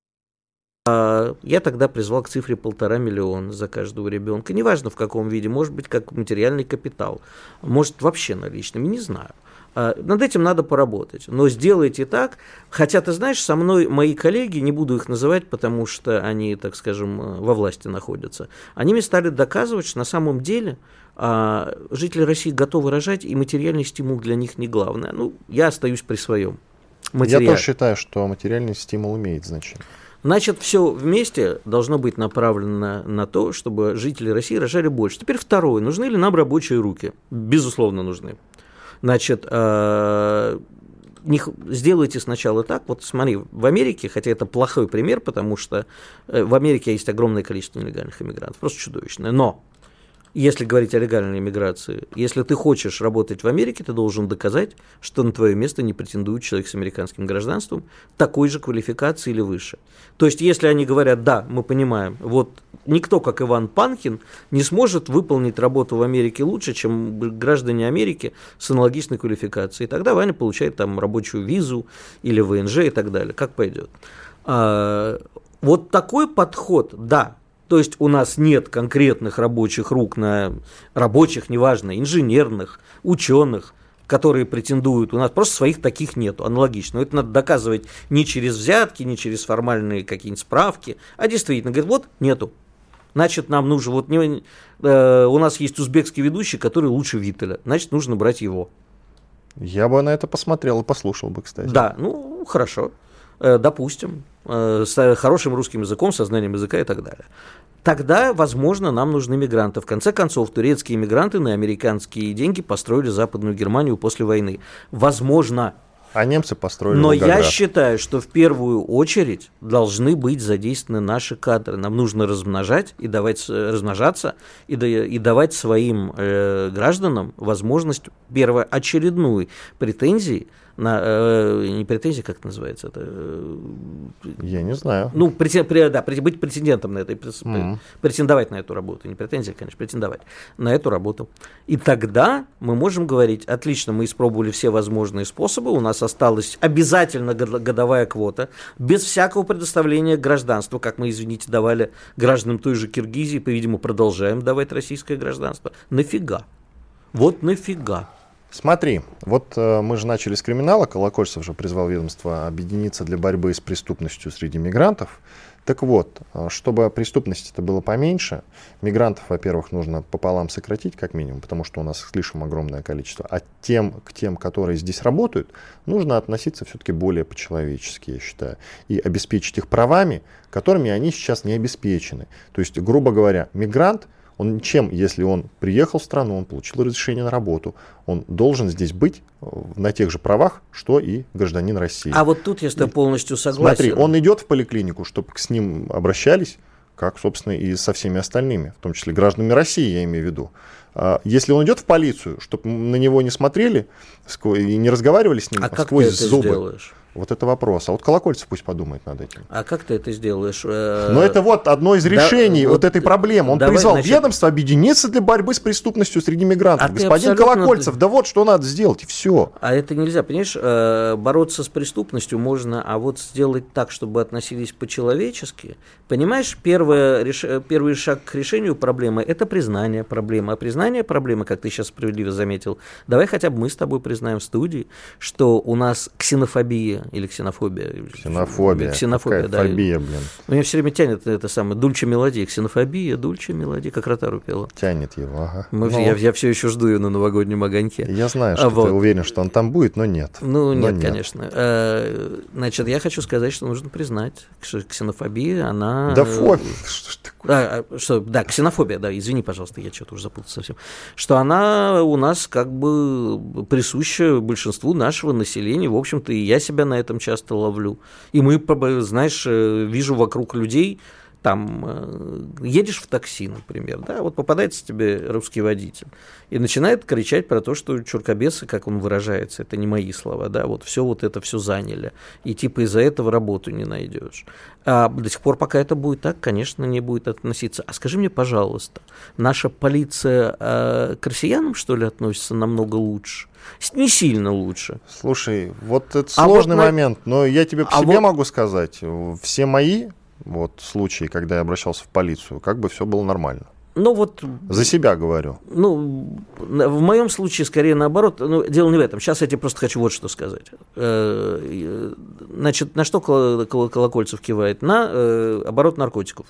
а, 0.85 1.35
я 1.43 1.59
тогда 1.59 1.87
призвал 1.87 2.23
к 2.23 2.29
цифре 2.29 2.55
полтора 2.55 2.97
миллиона 2.97 3.51
за 3.53 3.67
каждого 3.67 4.07
ребенка. 4.09 4.53
Неважно 4.53 4.89
в 4.89 4.95
каком 4.95 5.29
виде, 5.29 5.47
может 5.47 5.73
быть, 5.73 5.87
как 5.87 6.11
материальный 6.11 6.63
капитал, 6.63 7.21
может 7.61 8.01
вообще 8.01 8.35
наличными, 8.35 8.87
не 8.87 8.99
знаю. 8.99 9.31
А, 9.75 9.95
над 10.01 10.21
этим 10.21 10.43
надо 10.43 10.63
поработать. 10.63 11.25
Но 11.27 11.49
сделайте 11.49 12.05
так. 12.05 12.37
Хотя, 12.69 13.01
ты 13.01 13.11
знаешь, 13.11 13.41
со 13.41 13.55
мной 13.55 13.87
мои 13.87 14.13
коллеги, 14.13 14.59
не 14.59 14.71
буду 14.71 14.95
их 14.95 15.09
называть, 15.09 15.47
потому 15.47 15.85
что 15.85 16.19
они, 16.19 16.55
так 16.55 16.75
скажем, 16.75 17.21
э, 17.21 17.39
во 17.39 17.53
власти 17.53 17.87
находятся, 17.87 18.49
они 18.75 18.93
мне 18.93 19.01
стали 19.01 19.29
доказывать, 19.29 19.85
что 19.85 19.99
на 19.99 20.05
самом 20.05 20.41
деле 20.41 20.77
а, 21.15 21.75
жители 21.91 22.23
России 22.23 22.51
готовы 22.51 22.91
рожать, 22.91 23.25
и 23.25 23.35
материальный 23.35 23.83
стимул 23.83 24.19
для 24.19 24.35
них 24.35 24.57
не 24.57 24.67
главное. 24.67 25.11
Ну, 25.11 25.33
я 25.47 25.67
остаюсь 25.67 26.01
при 26.01 26.15
своем. 26.15 26.59
Материале. 27.11 27.45
Я 27.45 27.51
тоже 27.51 27.63
считаю, 27.63 27.95
что 27.95 28.27
материальный 28.27 28.73
стимул 28.73 29.15
имеет 29.17 29.45
значение. 29.45 29.85
Значит, 30.23 30.59
все 30.59 30.89
вместе 30.89 31.59
должно 31.65 31.99
быть 31.99 32.17
направлено 32.17 32.79
на, 32.79 33.03
на 33.03 33.27
то, 33.27 33.51
чтобы 33.51 33.95
жители 33.95 34.29
России 34.29 34.55
рожали 34.55 34.87
больше. 34.87 35.19
Теперь 35.19 35.37
второе. 35.37 35.83
Нужны 35.83 36.05
ли 36.05 36.15
нам 36.15 36.33
рабочие 36.33 36.79
руки? 36.79 37.11
Безусловно, 37.29 38.03
нужны. 38.03 38.37
Значит, 39.03 39.45
э, 39.51 40.59
сделайте 41.67 42.19
сначала 42.21 42.63
так. 42.63 42.83
Вот 42.87 43.03
смотри, 43.03 43.35
в 43.35 43.65
Америке, 43.65 44.07
хотя 44.07 44.31
это 44.31 44.45
плохой 44.45 44.87
пример, 44.87 45.19
потому 45.19 45.57
что 45.57 45.85
э, 46.27 46.43
в 46.43 46.55
Америке 46.55 46.93
есть 46.93 47.09
огромное 47.09 47.43
количество 47.43 47.81
нелегальных 47.81 48.21
иммигрантов, 48.21 48.55
просто 48.57 48.79
чудовищное. 48.79 49.33
Но 49.33 49.61
если 50.33 50.63
говорить 50.63 50.95
о 50.95 50.99
легальной 50.99 51.39
иммиграции, 51.39 52.07
если 52.15 52.43
ты 52.43 52.55
хочешь 52.55 53.01
работать 53.01 53.43
в 53.43 53.47
Америке, 53.47 53.83
ты 53.83 53.91
должен 53.91 54.29
доказать, 54.29 54.77
что 55.01 55.23
на 55.23 55.33
твое 55.33 55.53
место 55.53 55.83
не 55.83 55.91
претендует 55.91 56.41
человек 56.41 56.69
с 56.69 56.75
американским 56.75 57.25
гражданством 57.25 57.83
такой 58.15 58.47
же 58.47 58.61
квалификации 58.61 59.31
или 59.31 59.41
выше. 59.41 59.79
То 60.15 60.27
есть, 60.27 60.39
если 60.39 60.67
они 60.67 60.85
говорят, 60.85 61.25
да, 61.25 61.45
мы 61.49 61.61
понимаем, 61.61 62.17
вот 62.21 62.63
никто, 62.85 63.19
как 63.19 63.41
Иван 63.41 63.67
Панкин, 63.67 64.19
не 64.51 64.63
сможет 64.63 65.09
выполнить 65.09 65.59
работу 65.59 65.95
в 65.95 66.01
Америке 66.01 66.43
лучше, 66.43 66.73
чем 66.73 67.19
граждане 67.39 67.87
Америки 67.87 68.33
с 68.57 68.71
аналогичной 68.71 69.17
квалификацией. 69.17 69.87
Тогда 69.87 70.13
Ваня 70.13 70.33
получает 70.33 70.75
там 70.75 70.99
рабочую 70.99 71.45
визу 71.45 71.85
или 72.21 72.41
ВНЖ 72.41 72.77
и 72.79 72.89
так 72.89 73.11
далее. 73.11 73.33
Как 73.33 73.53
пойдет? 73.53 73.89
А, 74.45 75.19
вот 75.61 75.91
такой 75.91 76.27
подход, 76.27 76.93
да, 76.97 77.37
то 77.67 77.77
есть 77.77 77.95
у 77.99 78.07
нас 78.07 78.37
нет 78.37 78.69
конкретных 78.69 79.39
рабочих 79.39 79.91
рук 79.91 80.17
на 80.17 80.53
рабочих, 80.93 81.49
неважно, 81.49 81.97
инженерных, 81.97 82.79
ученых, 83.03 83.73
которые 84.05 84.45
претендуют. 84.45 85.13
У 85.13 85.17
нас 85.17 85.31
просто 85.31 85.55
своих 85.55 85.81
таких 85.81 86.15
нету, 86.15 86.45
аналогично. 86.45 86.99
Но 86.99 87.03
это 87.03 87.15
надо 87.15 87.29
доказывать 87.29 87.85
не 88.09 88.25
через 88.25 88.57
взятки, 88.57 89.03
не 89.03 89.17
через 89.17 89.45
формальные 89.45 90.03
какие-нибудь 90.03 90.39
справки, 90.39 90.97
а 91.17 91.27
действительно, 91.27 91.71
говорит, 91.71 91.89
вот 91.89 92.07
нету. 92.19 92.51
Значит, 93.13 93.49
нам 93.49 93.69
нужно, 93.69 93.91
вот 93.93 94.09
не, 94.09 94.43
э, 94.81 95.25
у 95.25 95.37
нас 95.37 95.59
есть 95.59 95.79
узбекский 95.79 96.23
ведущий, 96.23 96.57
который 96.57 96.87
лучше 96.87 97.19
Виттеля, 97.19 97.59
значит, 97.65 97.91
нужно 97.91 98.15
брать 98.15 98.41
его. 98.41 98.69
Я 99.55 99.87
бы 99.87 100.01
на 100.01 100.09
это 100.09 100.25
посмотрел 100.25 100.81
и 100.81 100.83
послушал 100.83 101.29
бы, 101.29 101.43
кстати. 101.43 101.69
Да, 101.69 101.95
ну, 101.97 102.43
хорошо. 102.45 102.91
Э, 103.39 103.57
допустим, 103.57 104.23
э, 104.45 104.83
с 104.87 105.15
хорошим 105.15 105.53
русским 105.53 105.81
языком, 105.81 106.11
сознанием 106.11 106.53
языка 106.53 106.79
и 106.79 106.83
так 106.83 107.03
далее 107.03 107.25
тогда, 107.83 108.33
возможно, 108.33 108.91
нам 108.91 109.11
нужны 109.11 109.37
мигранты. 109.37 109.81
В 109.81 109.85
конце 109.85 110.11
концов, 110.11 110.49
турецкие 110.49 110.97
мигранты 110.97 111.39
на 111.39 111.53
американские 111.53 112.33
деньги 112.33 112.61
построили 112.61 113.09
Западную 113.09 113.55
Германию 113.55 113.97
после 113.97 114.25
войны. 114.25 114.59
Возможно. 114.91 115.75
А 116.13 116.25
немцы 116.25 116.55
построили 116.55 116.99
Но 116.99 117.09
Волгоград. 117.09 117.37
я 117.39 117.43
считаю, 117.43 117.99
что 117.99 118.21
в 118.21 118.27
первую 118.27 118.83
очередь 118.83 119.49
должны 119.61 120.15
быть 120.15 120.41
задействованы 120.41 120.99
наши 120.99 121.35
кадры. 121.35 121.75
Нам 121.77 121.97
нужно 121.97 122.27
размножать 122.27 122.93
и 122.99 123.07
давать, 123.07 123.49
размножаться 123.49 124.35
и, 124.67 124.75
да, 124.75 124.87
и 124.87 125.17
давать 125.17 125.53
своим 125.53 126.13
э, 126.15 126.69
гражданам 126.73 127.33
возможность 127.37 128.05
первоочередную 128.31 129.49
претензии– 129.79 130.47
на, 130.77 130.99
э, 131.01 131.67
не 131.67 131.85
претензии, 131.85 132.21
как 132.21 132.37
это 132.39 132.47
называется? 132.47 132.87
Это, 132.87 133.01
э, 133.03 133.57
Я 134.41 134.63
не 134.63 134.73
знаю. 134.73 135.11
Ну, 135.13 135.29
претен, 135.29 135.65
при, 135.65 135.87
да, 135.89 136.01
быть 136.01 136.39
претендентом 136.39 136.93
на 136.93 136.99
это, 136.99 137.13
mm-hmm. 137.13 137.77
претендовать 138.01 138.49
на 138.51 138.55
эту 138.55 138.73
работу, 138.73 139.07
не 139.07 139.15
претензия, 139.15 139.53
конечно, 139.53 139.77
претендовать 139.77 140.21
на 140.57 140.73
эту 140.73 140.89
работу. 140.89 141.29
И 141.67 141.77
тогда 141.77 142.45
мы 142.59 142.75
можем 142.75 143.05
говорить, 143.05 143.45
отлично, 143.45 143.93
мы 143.93 144.05
испробовали 144.05 144.51
все 144.51 144.69
возможные 144.69 145.25
способы, 145.25 145.71
у 145.71 145.79
нас 145.79 146.01
осталась 146.01 146.57
обязательно 146.59 147.33
годовая 147.33 148.05
квота, 148.05 148.49
без 148.79 149.03
всякого 149.03 149.43
предоставления 149.43 150.17
гражданства, 150.17 150.79
как 150.79 150.97
мы, 150.97 151.09
извините, 151.09 151.51
давали 151.51 151.91
гражданам 152.17 152.57
той 152.57 152.75
же 152.75 152.87
Киргизии, 152.87 153.39
по-видимому, 153.39 153.77
продолжаем 153.77 154.41
давать 154.41 154.71
российское 154.71 155.17
гражданство. 155.17 155.71
Нафига? 155.89 156.45
Вот 157.13 157.43
нафига? 157.43 158.09
Смотри, 158.53 159.01
вот 159.21 159.53
э, 159.55 159.81
мы 159.81 159.97
же 159.97 160.05
начали 160.05 160.35
с 160.35 160.43
криминала, 160.43 160.85
Колокольцев 160.85 161.43
же 161.43 161.53
призвал 161.53 161.89
ведомство 161.89 162.45
объединиться 162.45 163.03
для 163.03 163.17
борьбы 163.17 163.51
с 163.51 163.59
преступностью 163.59 164.31
среди 164.31 164.59
мигрантов. 164.59 165.21
Так 165.65 165.81
вот, 165.81 166.21
э, 166.35 166.49
чтобы 166.49 166.91
преступности 166.91 167.51
это 167.51 167.63
было 167.63 167.81
поменьше, 167.81 168.43
мигрантов, 168.83 169.23
во-первых, 169.27 169.71
нужно 169.71 170.03
пополам 170.03 170.49
сократить, 170.49 170.95
как 170.95 171.15
минимум, 171.15 171.41
потому 171.41 171.63
что 171.63 171.79
у 171.79 171.83
нас 171.83 171.99
слишком 172.11 172.43
огромное 172.43 172.83
количество. 172.83 173.25
А 173.27 173.41
тем, 173.61 174.01
к 174.05 174.13
тем, 174.13 174.37
которые 174.37 174.77
здесь 174.77 175.01
работают, 175.01 175.49
нужно 175.87 176.17
относиться 176.17 176.63
все-таки 176.63 176.91
более 176.91 177.25
по-человечески, 177.25 178.11
я 178.11 178.19
считаю, 178.19 178.57
и 178.87 178.99
обеспечить 178.99 179.57
их 179.57 179.67
правами, 179.67 180.21
которыми 180.51 180.91
они 180.91 181.09
сейчас 181.09 181.43
не 181.43 181.53
обеспечены. 181.53 182.27
То 182.51 182.59
есть, 182.61 182.77
грубо 182.77 183.11
говоря, 183.11 183.49
мигрант– 183.53 184.07
он 184.37 184.59
чем, 184.59 184.89
если 184.89 185.23
он 185.23 185.45
приехал 185.59 185.99
в 185.99 186.03
страну, 186.03 186.37
он 186.37 186.45
получил 186.45 186.83
разрешение 186.83 187.23
на 187.23 187.29
работу, 187.29 187.75
он 188.05 188.25
должен 188.27 188.69
здесь 188.69 188.93
быть 188.93 189.21
э, 189.41 189.45
на 189.75 189.91
тех 189.91 190.11
же 190.11 190.19
правах, 190.19 190.61
что 190.71 190.99
и 190.99 191.23
гражданин 191.33 191.77
России. 191.77 192.11
А 192.13 192.23
вот 192.23 192.43
тут 192.43 192.61
я 192.61 192.69
с 192.69 192.75
тобой 192.75 192.91
полностью 192.91 193.37
согласен. 193.37 193.75
Смотри, 193.75 193.93
он 193.93 194.17
идет 194.17 194.41
в 194.41 194.45
поликлинику, 194.45 195.05
чтобы 195.05 195.29
с 195.35 195.49
ним 195.49 195.87
обращались, 195.89 196.57
как, 196.95 197.19
собственно, 197.19 197.53
и 197.53 197.75
со 197.75 197.93
всеми 197.93 198.19
остальными, 198.19 198.73
в 198.77 198.81
том 198.81 198.93
числе 198.93 199.13
гражданами 199.13 199.53
России, 199.53 199.89
я 199.89 200.03
имею 200.03 200.23
в 200.23 200.27
виду. 200.27 200.51
А 200.95 201.21
если 201.23 201.51
он 201.51 201.65
идет 201.65 201.79
в 201.79 201.85
полицию, 201.85 202.39
чтобы 202.39 202.69
на 202.69 202.95
него 202.97 203.21
не 203.21 203.31
смотрели 203.31 203.87
и 204.43 204.77
не 204.77 204.89
разговаривали 204.89 205.39
с 205.39 205.51
ним 205.51 205.63
а 205.63 205.67
сквозь 205.67 205.77
как 205.77 205.89
ты 205.89 206.03
это 206.03 206.27
зубы. 206.27 206.49
Сделаешь? 206.49 206.93
Вот 207.15 207.31
это 207.31 207.45
вопрос. 207.45 207.89
А 207.89 207.91
вот 207.91 208.01
Колокольцев 208.01 208.47
пусть 208.47 208.63
подумает 208.63 209.05
над 209.05 209.21
этим. 209.21 209.41
А 209.49 209.63
как 209.63 209.83
ты 209.83 209.95
это 209.95 210.11
сделаешь? 210.11 210.63
Но 210.63 211.21
это 211.21 211.41
вот 211.41 211.67
одно 211.67 211.95
из 211.95 212.05
решений 212.05 212.63
да, 212.63 212.69
вот, 212.69 212.75
вот 212.75 212.85
этой 212.85 213.01
проблемы. 213.01 213.51
Он 213.51 213.59
давай, 213.59 213.75
призвал 213.75 213.95
значит... 213.95 214.11
ведомство 214.11 214.47
объединиться 214.47 215.09
для 215.09 215.21
борьбы 215.21 215.53
с 215.53 215.59
преступностью 215.59 216.21
среди 216.21 216.45
мигрантов. 216.45 216.89
А 216.89 216.93
Господин 216.93 217.35
Колокольцев, 217.35 217.95
да 217.97 218.07
вот 218.07 218.25
что 218.25 218.43
надо 218.45 218.65
сделать, 218.65 219.03
и 219.03 219.05
все. 219.05 219.51
А 219.61 219.73
это 219.73 219.95
нельзя, 219.95 220.23
понимаешь, 220.23 220.57
э, 220.59 221.15
бороться 221.15 221.63
с 221.63 221.67
преступностью 221.67 222.39
можно, 222.39 222.81
а 222.81 222.97
вот 222.97 223.19
сделать 223.19 223.71
так, 223.73 223.91
чтобы 223.91 224.21
относились 224.21 224.71
по-человечески. 224.71 225.77
Понимаешь, 226.07 226.57
первое, 226.61 227.23
реш... 227.23 227.45
первый 227.67 227.93
шаг 227.95 228.23
к 228.25 228.35
решению 228.35 228.75
проблемы– 228.75 229.21
это 229.27 229.45
признание 229.45 230.03
проблемы. 230.03 230.53
А 230.53 230.55
признание 230.55 231.03
проблемы, 231.03 231.45
как 231.45 231.61
ты 231.61 231.69
сейчас 231.69 231.87
справедливо 231.87 232.31
заметил, 232.31 232.79
давай 233.07 233.27
хотя 233.27 233.49
бы 233.49 233.59
мы 233.59 233.69
с 233.69 233.75
тобой 233.75 233.99
признаем 233.99 234.39
в 234.39 234.43
студии, 234.43 234.87
что 235.19 235.59
у 235.59 235.75
нас 235.75 236.09
ксенофобия 236.17 237.02
фобия 237.03 237.19
или 237.19 237.27
ксенофобия? 237.27 238.11
Ксенофобия. 238.11 238.91
Ксенофобия, 238.91 239.47
да. 239.47 239.63
Фобия, 239.63 239.99
блин. 239.99 240.21
Меня 240.47 240.63
все 240.63 240.77
время 240.77 240.91
тянет 240.91 241.27
это 241.27 241.47
самое 241.47 241.75
дульче 241.79 242.05
мелодия, 242.05 242.45
ксенофобия, 242.45 243.17
дульче 243.17 243.53
мелодия, 243.53 243.91
как 243.91 244.07
Ротару 244.07 244.39
пела. 244.39 244.69
Тянет 244.75 245.17
его, 245.17 245.43
ага. 245.43 245.67
Мы, 245.71 245.89
но... 245.89 245.99
я, 245.99 246.15
я 246.15 246.33
все 246.33 246.49
еще 246.49 246.69
жду 246.69 246.87
ее 246.87 246.99
на 246.99 247.09
новогоднем 247.09 247.63
огоньке. 247.63 248.05
Я 248.09 248.27
знаю, 248.27 248.57
что 248.57 248.67
а, 248.67 248.69
вот. 248.69 248.87
ты 248.87 248.91
уверен, 248.91 249.23
что 249.23 249.41
он 249.41 249.49
там 249.49 249.71
будет, 249.71 249.95
но 249.95 250.05
нет. 250.05 250.37
Ну, 250.41 250.73
но 250.73 250.73
нет, 250.73 250.93
нет, 250.95 251.03
конечно. 251.03 251.49
А, 251.51 252.41
значит, 252.53 252.87
я 252.87 252.99
хочу 252.99 253.21
сказать, 253.21 253.53
что 253.53 253.67
нужно 253.67 253.89
признать, 253.89 254.47
что 254.61 254.81
ксенофобия, 254.81 255.65
она... 255.65 256.13
Да 256.13 256.25
фобия, 256.25 256.65
что 256.85 257.11
ж 257.11 257.15
такое? 257.17 257.51
А, 257.51 257.97
что, 257.97 258.19
да, 258.19 258.43
ксенофобия, 258.43 258.99
да, 258.99 259.15
извини, 259.17 259.41
пожалуйста, 259.41 259.81
я 259.81 259.91
что-то 259.91 260.15
уже 260.15 260.23
запутался 260.23 260.55
совсем. 260.55 260.75
Что 261.15 261.37
она 261.37 262.03
у 262.03 262.15
нас 262.17 262.47
как 262.47 262.71
бы 262.71 263.65
присуща 263.65 264.39
большинству 264.39 264.93
нашего 264.93 265.31
населения, 265.31 265.89
в 265.89 265.95
общем-то, 265.95 266.31
и 266.31 266.37
я 266.37 266.59
себя 266.59 266.85
на 266.93 266.99
этом 266.99 267.19
часто 267.19 267.55
ловлю. 267.55 267.97
И 268.33 268.41
мы, 268.41 268.61
знаешь, 269.01 269.45
э, 269.47 269.85
вижу 269.85 270.15
вокруг 270.15 270.55
людей, 270.55 270.99
там 271.43 271.83
э, 271.85 272.65
едешь 272.65 273.01
в 273.01 273.07
такси, 273.07 273.49
например, 273.49 273.99
да, 273.99 274.23
вот 274.23 274.33
попадается 274.33 274.83
тебе 274.85 275.17
русский 275.27 275.61
водитель 275.61 276.07
и 276.49 276.57
начинает 276.57 277.03
кричать 277.03 277.49
про 277.49 277.59
то, 277.59 277.75
что 277.75 278.01
чуркобесы, 278.01 278.65
как 278.65 278.87
он 278.87 278.99
выражается, 278.99 279.63
это 279.63 279.75
не 279.75 279.85
мои 279.85 280.11
слова, 280.13 280.47
да, 280.47 280.65
вот 280.65 280.83
все 280.83 281.03
вот 281.03 281.23
это 281.23 281.41
все 281.41 281.57
заняли, 281.57 282.13
и 282.45 282.55
типа 282.55 282.85
из-за 282.85 283.01
этого 283.01 283.29
работу 283.29 283.71
не 283.71 283.83
найдешь. 283.83 284.45
А 284.85 285.09
до 285.09 285.29
сих 285.29 285.41
пор, 285.41 285.57
пока 285.57 285.79
это 285.79 285.95
будет 285.95 286.21
так, 286.21 286.39
конечно, 286.39 286.85
не 286.85 287.01
будет 287.01 287.27
относиться. 287.27 287.83
А 287.85 287.93
скажи 287.93 288.17
мне, 288.17 288.29
пожалуйста, 288.29 289.01
наша 289.35 289.67
полиция 289.69 290.55
э, 290.57 291.15
к 291.19 291.27
россиянам, 291.27 291.75
что 291.75 291.97
ли, 291.97 292.05
относится 292.05 292.55
намного 292.55 292.95
лучше? 292.95 293.47
Не 293.93 294.07
сильно 294.07 294.51
лучше. 294.51 294.99
Слушай, 295.07 295.73
вот 295.81 296.15
это 296.15 296.31
а 296.37 296.45
сложный 296.45 296.77
вот 296.77 296.83
момент, 296.83 297.25
на... 297.25 297.31
но 297.31 297.45
я 297.45 297.65
тебе 297.65 297.83
по 297.83 297.91
а 297.91 298.01
себе 298.01 298.15
вот... 298.15 298.21
могу 298.21 298.45
сказать, 298.45 299.01
все 299.41 299.65
мои 299.65 300.09
вот 300.45 300.73
случаи, 300.77 301.25
когда 301.25 301.55
я 301.55 301.61
обращался 301.61 302.03
в 302.03 302.07
полицию, 302.07 302.59
как 302.59 302.79
бы 302.79 302.89
все 302.89 303.05
было 303.05 303.23
нормально. 303.23 303.67
Ну 303.95 304.13
вот... 304.15 304.43
За 304.69 304.83
себя 304.83 305.15
говорю. 305.15 305.59
Ну, 305.69 306.35
в 306.57 307.01
моем 307.01 307.29
случае 307.29 307.65
скорее 307.65 307.93
наоборот. 307.93 308.39
Ну, 308.39 308.67
дело 308.67 308.89
не 308.89 308.97
в 308.97 309.01
этом. 309.01 309.19
Сейчас 309.19 309.41
я 309.41 309.47
тебе 309.47 309.59
просто 309.59 309.79
хочу 309.79 309.99
вот 309.99 310.11
что 310.11 310.27
сказать. 310.27 310.71
Э, 310.95 312.13
значит, 312.55 312.95
на 312.95 313.03
что 313.03 313.21
Колокольцев 313.21 314.41
кивает? 314.41 314.81
На 314.81 315.07
э, 315.11 315.61
оборот 315.65 315.97
наркотиков. 315.97 316.47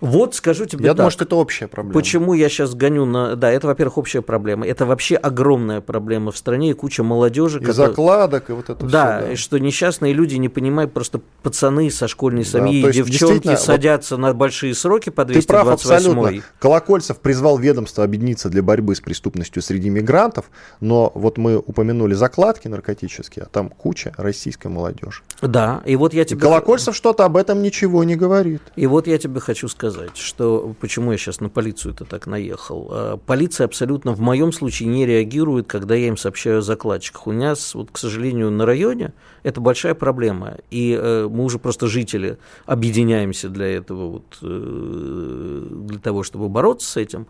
Вот 0.00 0.34
скажу 0.34 0.66
тебе 0.66 0.84
Я 0.84 0.90
так. 0.90 0.98
думаю, 0.98 1.10
что 1.10 1.24
это 1.24 1.36
общая 1.36 1.68
проблема. 1.68 1.94
Почему 1.94 2.34
я 2.34 2.48
сейчас 2.48 2.74
гоню 2.74 3.06
на... 3.06 3.34
Да, 3.34 3.50
это, 3.50 3.66
во-первых, 3.66 3.98
общая 3.98 4.20
проблема. 4.20 4.66
Это 4.66 4.84
вообще 4.84 5.16
огромная 5.16 5.80
проблема 5.80 6.32
в 6.32 6.36
стране 6.36 6.70
и 6.70 6.72
куча 6.74 7.02
молодежи. 7.02 7.58
И 7.58 7.60
который... 7.64 7.88
закладок, 7.88 8.50
и 8.50 8.52
вот 8.52 8.68
это 8.68 8.84
да, 8.84 9.18
все. 9.18 9.26
Да, 9.26 9.32
и 9.32 9.36
что 9.36 9.58
несчастные 9.58 10.12
люди 10.12 10.36
не 10.36 10.50
понимают, 10.50 10.92
просто 10.92 11.20
пацаны 11.42 11.90
со 11.90 12.08
школьной 12.08 12.44
семьи 12.44 12.82
да, 12.82 12.92
девчонки 12.92 13.56
садятся 13.56 14.16
вот 14.16 14.22
на 14.22 14.34
большие 14.34 14.74
сроки 14.74 15.08
по 15.08 15.24
228 15.24 15.40
Ты 15.40 15.46
прав 15.46 15.68
абсолютно. 15.68 16.42
Колокольцев 16.58 17.18
призвал 17.18 17.58
ведомство 17.58 18.04
объединиться 18.04 18.50
для 18.50 18.62
борьбы 18.62 18.94
с 18.94 19.00
преступностью 19.00 19.62
среди 19.62 19.88
мигрантов, 19.88 20.50
но 20.80 21.10
вот 21.14 21.38
мы 21.38 21.56
упомянули 21.56 22.12
закладки 22.12 22.68
наркотические, 22.68 23.44
а 23.44 23.48
там 23.48 23.70
куча 23.70 24.12
российской 24.18 24.66
молодежи. 24.66 25.22
Да, 25.40 25.82
и 25.86 25.96
вот 25.96 26.12
я 26.12 26.24
тебе... 26.26 26.38
И 26.38 26.40
Колокольцев 26.42 26.94
что-то 26.94 27.24
об 27.24 27.36
этом 27.36 27.62
ничего 27.62 28.04
не 28.04 28.16
говорит. 28.16 28.60
И 28.76 28.86
вот 28.86 29.06
я 29.06 29.16
тебе 29.16 29.40
хочу 29.40 29.68
сказать 29.68 29.86
сказать, 29.96 30.16
что 30.16 30.74
почему 30.80 31.12
я 31.12 31.18
сейчас 31.18 31.40
на 31.40 31.48
полицию-то 31.48 32.04
так 32.04 32.26
наехал. 32.26 32.88
А, 32.90 33.16
полиция 33.16 33.64
абсолютно 33.64 34.12
в 34.12 34.20
моем 34.20 34.52
случае 34.52 34.88
не 34.88 35.06
реагирует, 35.06 35.66
когда 35.66 35.94
я 35.94 36.08
им 36.08 36.16
сообщаю 36.16 36.58
о 36.58 36.62
закладчиках. 36.62 37.26
У 37.26 37.32
нас, 37.32 37.74
вот, 37.74 37.90
к 37.90 37.98
сожалению, 37.98 38.50
на 38.50 38.66
районе 38.66 39.12
это 39.42 39.60
большая 39.60 39.94
проблема. 39.94 40.58
И 40.70 40.98
э, 41.00 41.28
мы 41.30 41.44
уже 41.44 41.58
просто 41.58 41.86
жители 41.86 42.38
объединяемся 42.66 43.48
для 43.48 43.66
этого, 43.66 44.08
вот, 44.08 44.38
э, 44.42 45.66
для 45.88 45.98
того, 45.98 46.22
чтобы 46.22 46.48
бороться 46.48 46.90
с 46.90 46.96
этим. 46.96 47.26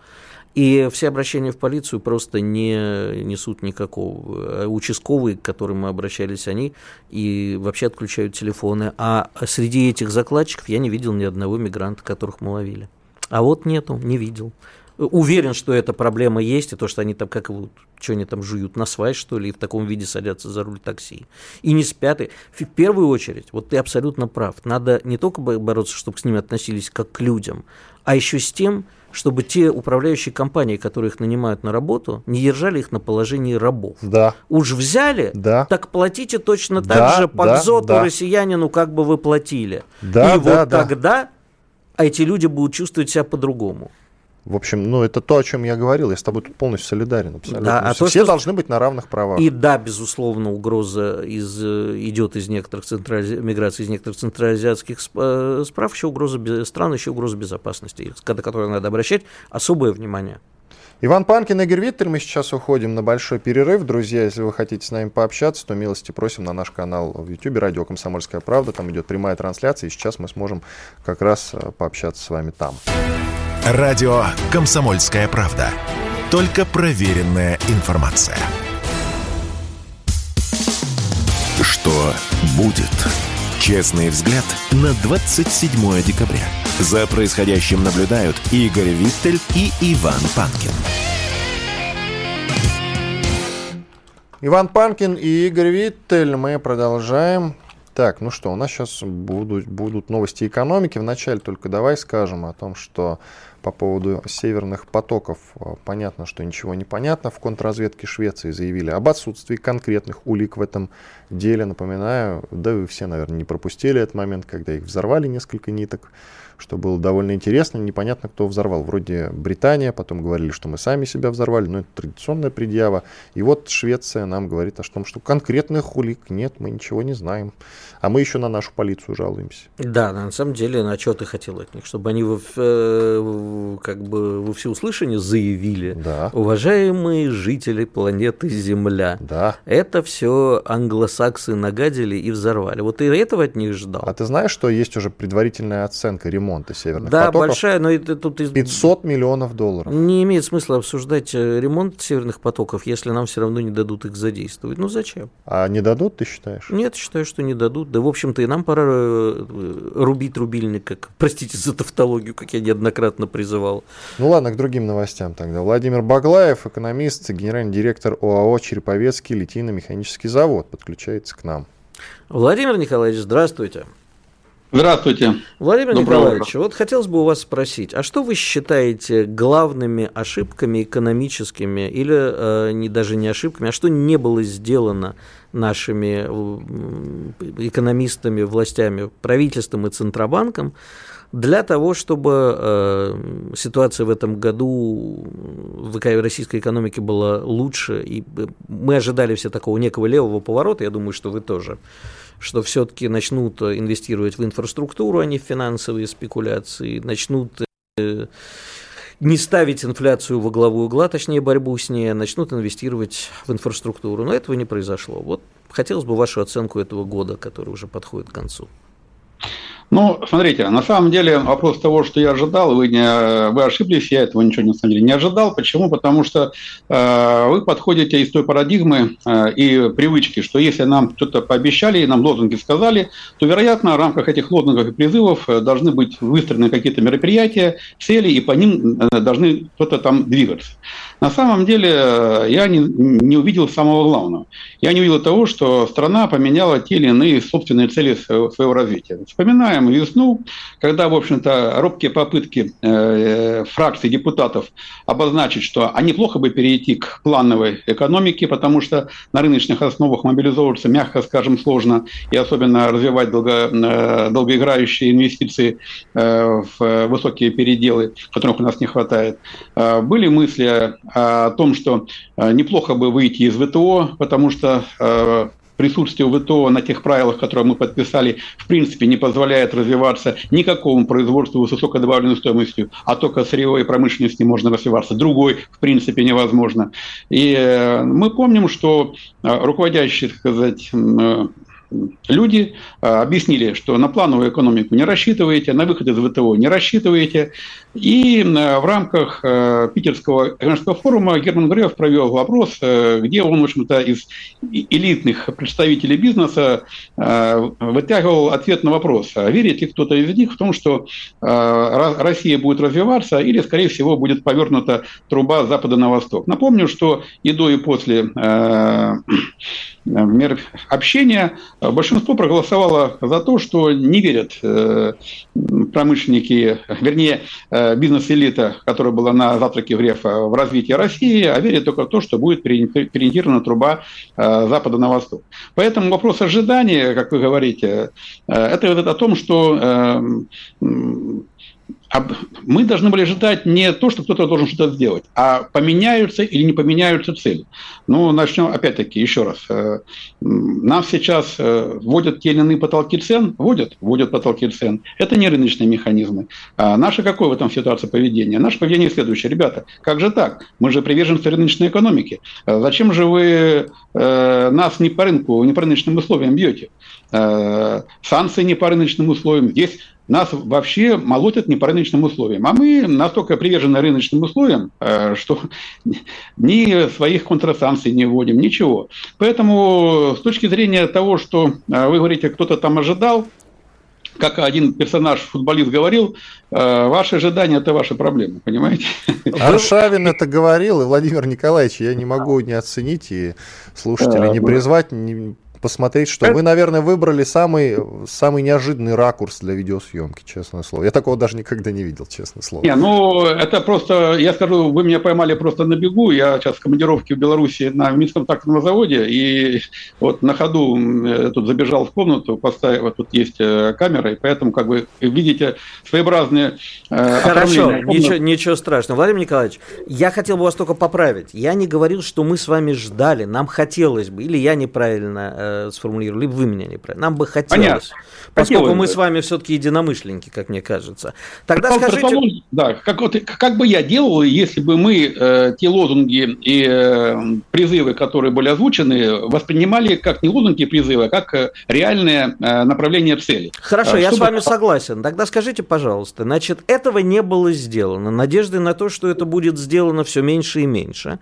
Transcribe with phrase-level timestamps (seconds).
[0.57, 2.73] И все обращения в полицию просто не
[3.23, 4.63] несут никакого.
[4.63, 6.73] А участковые, к которым мы обращались, они
[7.11, 8.95] и вообще отключают телефоны.
[8.97, 12.89] А среди этих закладчиков я не видел ни одного мигранта, которых мы ловили.
[13.29, 14.51] А вот нету, не видел.
[14.99, 18.43] Уверен, что эта проблема есть, и то, что они там, как вот, что они там
[18.43, 21.27] жуют, на свай, что ли, и в таком виде садятся за руль такси.
[21.63, 22.21] И не спят.
[22.23, 26.39] И в первую очередь, вот ты абсолютно прав, надо не только бороться, чтобы с ними
[26.39, 27.65] относились как к людям,
[28.05, 32.81] а еще с тем, чтобы те управляющие компании, которые их нанимают на работу, не держали
[32.81, 33.97] их на положении рабов.
[34.03, 34.35] Да.
[34.49, 35.65] Уж взяли, да.
[35.65, 38.05] так платите точно так да, же под да, зоту да.
[38.05, 39.85] россиянину, как бы вы платили.
[40.03, 40.85] Да, И да, вот да.
[40.85, 41.31] тогда
[41.97, 43.91] эти люди будут чувствовать себя по-другому.
[44.47, 46.13] В общем, ну это то, о чем я говорил.
[46.13, 47.67] Я с тобой тут полностью солидарен абсолютно.
[47.67, 48.27] Да, а то, Все что...
[48.27, 49.41] должны быть на равных правах.
[49.41, 53.41] И да, безусловно, угроза из, идет из некоторых централи...
[53.41, 58.87] миграции из некоторых центральноазиатских э, справ, еще угроза стран, еще угроза безопасности, на которую надо
[58.87, 60.39] обращать особое внимание.
[61.01, 62.09] Иван Панкин, Игорь Виттер.
[62.09, 63.83] Мы сейчас уходим на большой перерыв.
[63.83, 67.59] Друзья, если вы хотите с нами пообщаться, то милости просим на наш канал в YouTube
[67.59, 68.71] «Радио Комсомольская правда».
[68.71, 70.63] Там идет прямая трансляция, и сейчас мы сможем
[71.05, 72.77] как раз э, пообщаться с вами там.
[73.67, 75.71] Радио «Комсомольская правда».
[76.31, 78.39] Только проверенная информация.
[81.61, 82.13] Что
[82.57, 82.93] будет?
[83.59, 85.71] Честный взгляд на 27
[86.05, 86.47] декабря.
[86.79, 90.71] За происходящим наблюдают Игорь Виттель и Иван Панкин.
[94.43, 96.37] Иван Панкин и Игорь Виттель.
[96.37, 97.57] Мы продолжаем.
[97.97, 100.99] Так, ну что, у нас сейчас будут, будут новости экономики.
[100.99, 103.21] Вначале только давай скажем о том, что
[103.67, 105.39] по поводу северных потоков.
[105.57, 107.31] Э, понятно, что ничего не понятно.
[107.31, 110.89] В контрразведке Швеции заявили об отсутствии конкретных улик в этом
[111.31, 111.65] деле.
[111.65, 116.13] Напоминаю, да вы все, наверное, не пропустили этот момент, когда их взорвали несколько ниток
[116.59, 117.79] что было довольно интересно.
[117.79, 118.83] Непонятно, кто взорвал.
[118.83, 123.03] Вроде Британия, потом говорили, что мы сами себя взорвали, но это традиционная предъява.
[123.35, 127.53] И вот Швеция нам говорит о том, что конкретных улик нет, мы ничего не знаем.
[128.01, 129.65] А мы еще на нашу полицию жалуемся.
[129.79, 131.87] Да, на самом деле, на что ты хотел от них?
[131.87, 136.31] Чтобы они в, э, как бы во всеуслышание заявили, да.
[136.33, 139.57] уважаемые жители планеты Земля, да.
[139.65, 142.81] это все англосаксы нагадили и взорвали.
[142.81, 144.03] Вот ты этого от них ждал.
[144.07, 147.41] А ты знаешь, что есть уже предварительная оценка ремонта ремонта северных да, потоков.
[147.41, 148.37] Да, большая, но это тут...
[148.37, 149.93] 500 миллионов долларов.
[149.93, 154.17] Не имеет смысла обсуждать э, ремонт северных потоков, если нам все равно не дадут их
[154.17, 154.79] задействовать.
[154.79, 155.31] Ну зачем?
[155.45, 156.71] А не дадут, ты считаешь?
[156.71, 157.91] Нет, считаю, что не дадут.
[157.91, 162.61] Да, в общем-то, и нам пора э, рубить рубильник, как, простите за тавтологию, как я
[162.61, 163.85] неоднократно призывал.
[164.19, 165.63] Ну ладно, к другим новостям тогда.
[165.63, 171.67] Владимир Баглаев, экономист, генеральный директор ОАО «Череповецкий литейно-механический завод», подключается к нам.
[172.29, 173.87] Владимир Николаевич, здравствуйте.
[174.73, 175.37] Здравствуйте.
[175.61, 176.59] Владимир Доброго Николаевич, утро.
[176.59, 182.73] вот хотелось бы у вас спросить, а что вы считаете главными ошибками экономическими или э,
[182.73, 185.15] не, даже не ошибками, а что не было сделано
[185.53, 186.27] нашими
[187.59, 190.75] экономистами, властями, правительством и Центробанком
[191.33, 195.27] для того, чтобы э, ситуация в этом году
[195.77, 198.25] в российской экономике была лучше, и
[198.69, 201.79] мы ожидали все такого некого левого поворота, я думаю, что вы тоже,
[202.39, 207.53] что все-таки начнут инвестировать в инфраструктуру, а не в финансовые спекуляции, начнут
[207.99, 208.27] э,
[209.21, 214.25] не ставить инфляцию во главу угла, точнее борьбу с ней, а начнут инвестировать в инфраструктуру.
[214.25, 215.21] Но этого не произошло.
[215.21, 218.69] Вот хотелось бы вашу оценку этого года, который уже подходит к концу.
[219.91, 224.23] Ну, смотрите, на самом деле вопрос того, что я ожидал, вы, не, вы ошиблись, я
[224.23, 225.55] этого ничего на самом деле не ожидал.
[225.55, 225.89] Почему?
[225.89, 226.53] Потому что
[226.89, 232.07] э, вы подходите из той парадигмы э, и привычки, что если нам что-то пообещали, и
[232.07, 236.69] нам лозунги сказали, то, вероятно, в рамках этих лозунгов и призывов э, должны быть выстроены
[236.69, 240.73] какие-то мероприятия, цели, и по ним э, должны кто-то там двигаться.
[241.21, 244.47] На самом деле э, я не, не увидел самого главного.
[244.83, 249.19] Я не увидел того, что страна поменяла те или иные собственные цели своего развития.
[249.27, 250.43] Вспоминаем весну,
[250.79, 254.67] когда, в общем-то, робкие попытки э, фракций депутатов
[255.07, 260.89] обозначить, что они плохо бы перейти к плановой экономике, потому что на рыночных основах мобилизовываться,
[260.89, 265.79] мягко скажем, сложно, и особенно развивать долго, э, долгоиграющие инвестиции
[266.15, 269.39] в высокие переделы, которых у нас не хватает.
[269.75, 276.29] Были мысли о том, что э, неплохо бы выйти из ВТО, потому что э, присутствие
[276.29, 281.71] ВТО на тех правилах, которые мы подписали, в принципе не позволяет развиваться никакому производству с
[281.71, 285.15] высокой добавленной стоимостью, а только сырьевой промышленности можно развиваться.
[285.15, 286.91] Другой, в принципе, невозможно.
[287.29, 290.91] И э, мы помним, что руководящие, так сказать,
[292.29, 297.53] люди а, объяснили, что на плановую экономику не рассчитываете, на выход из ВТО не рассчитываете.
[297.95, 303.65] И в рамках а, Питерского экономического форума Герман Греф провел вопрос, а, где он, в
[303.65, 304.27] общем-то, из
[304.63, 306.85] элитных представителей бизнеса
[307.17, 311.07] вытягивал ответ на вопрос, верит ли кто-то из них в том, что
[311.41, 316.47] Россия будет развиваться или, скорее всего, будет повернута труба с запада на восток.
[316.47, 318.31] Напомню, что и до, и после
[320.07, 325.13] мер общения, большинство проголосовало за то, что не верят э,
[325.93, 332.05] промышленники, вернее, э, бизнес-элита, которая была на завтраке Грефа в развитии России, а верят только
[332.05, 334.05] в то, что будет переориентирована труба
[334.37, 335.43] э, запада на восток.
[335.75, 338.11] Поэтому вопрос ожидания, как вы говорите,
[338.47, 340.47] это о том, что
[342.63, 346.73] мы должны были ожидать не то, что кто-то должен что-то сделать, а поменяются или не
[346.73, 347.65] поменяются цели.
[348.07, 349.59] Ну, начнем опять-таки еще раз.
[349.69, 350.01] Э,
[350.41, 355.03] нам сейчас э, вводят те или иные потолки цен, вводят, вводят потолки цен.
[355.19, 356.49] Это не рыночные механизмы.
[356.77, 358.59] А наше какое в этом ситуации поведение?
[358.59, 359.51] Наше поведение следующее.
[359.51, 360.65] Ребята, как же так?
[360.79, 362.41] Мы же приверженцы рыночной экономики.
[362.67, 366.89] Э, зачем же вы нас не по рынку, не по рыночным условиям бьете?
[367.31, 369.69] Санкции не по рыночным условиям.
[369.69, 372.67] Здесь нас вообще молотят не по рыночным условиям.
[372.67, 375.61] А мы настолько привержены рыночным условиям, э, что
[376.57, 379.09] ни своих контрасанкций не вводим, ничего.
[379.39, 383.47] Поэтому с точки зрения того, что э, вы говорите, кто-то там ожидал,
[384.39, 386.37] как один персонаж, футболист говорил,
[386.71, 389.07] э, ваши ожидания– это ваша проблема, понимаете?
[389.61, 393.55] Аршавин это говорил, и Владимир Николаевич, я не могу не оценить и
[393.95, 395.55] слушателей не призвать, не
[395.87, 397.97] посмотреть, что вы, наверное, выбрали самый,
[398.27, 401.05] самый неожиданный ракурс для видеосъемки, честное слово.
[401.05, 402.83] Я такого даже никогда не видел, честное слово.
[402.83, 406.33] Не, ну, это просто, я скажу, вы меня поймали просто на бегу.
[406.33, 409.81] Я сейчас в командировке в Беларуси на Минском тракторном заводе, и
[410.19, 410.99] вот на ходу
[411.55, 415.77] тут забежал в комнату, поставил, вот тут есть э, камера, и поэтому, как вы видите,
[416.05, 416.79] своеобразные
[417.11, 419.19] э, Хорошо, ничего, ничего страшного.
[419.19, 421.51] Владимир Николаевич, я хотел бы вас только поправить.
[421.53, 425.89] Я не говорил, что мы с вами ждали, нам хотелось бы, или я неправильно э,
[425.89, 427.27] э, сформулировал, либо вы меня неправильно.
[427.27, 428.17] Нам бы хотелось, Понятно.
[428.55, 429.13] поскольку хотелось мы бы.
[429.13, 431.35] с вами все-таки единомышленники, как мне кажется.
[431.67, 432.63] Тогда как скажите...
[432.73, 437.37] Да, как, вот, как бы я делал, если бы мы э, те лозунги и э,
[437.71, 442.85] призывы, которые были озвучены, воспринимали как не лозунги и призывы, а как э, реальное э,
[442.85, 443.73] направление цели.
[443.81, 445.23] Хорошо, э, я с вами согласен.
[445.23, 448.31] Тогда скажите, пожалуйста, значит, этого не было сделано.
[448.31, 451.39] Надежды на то, что это будет сделано все меньше и меньше.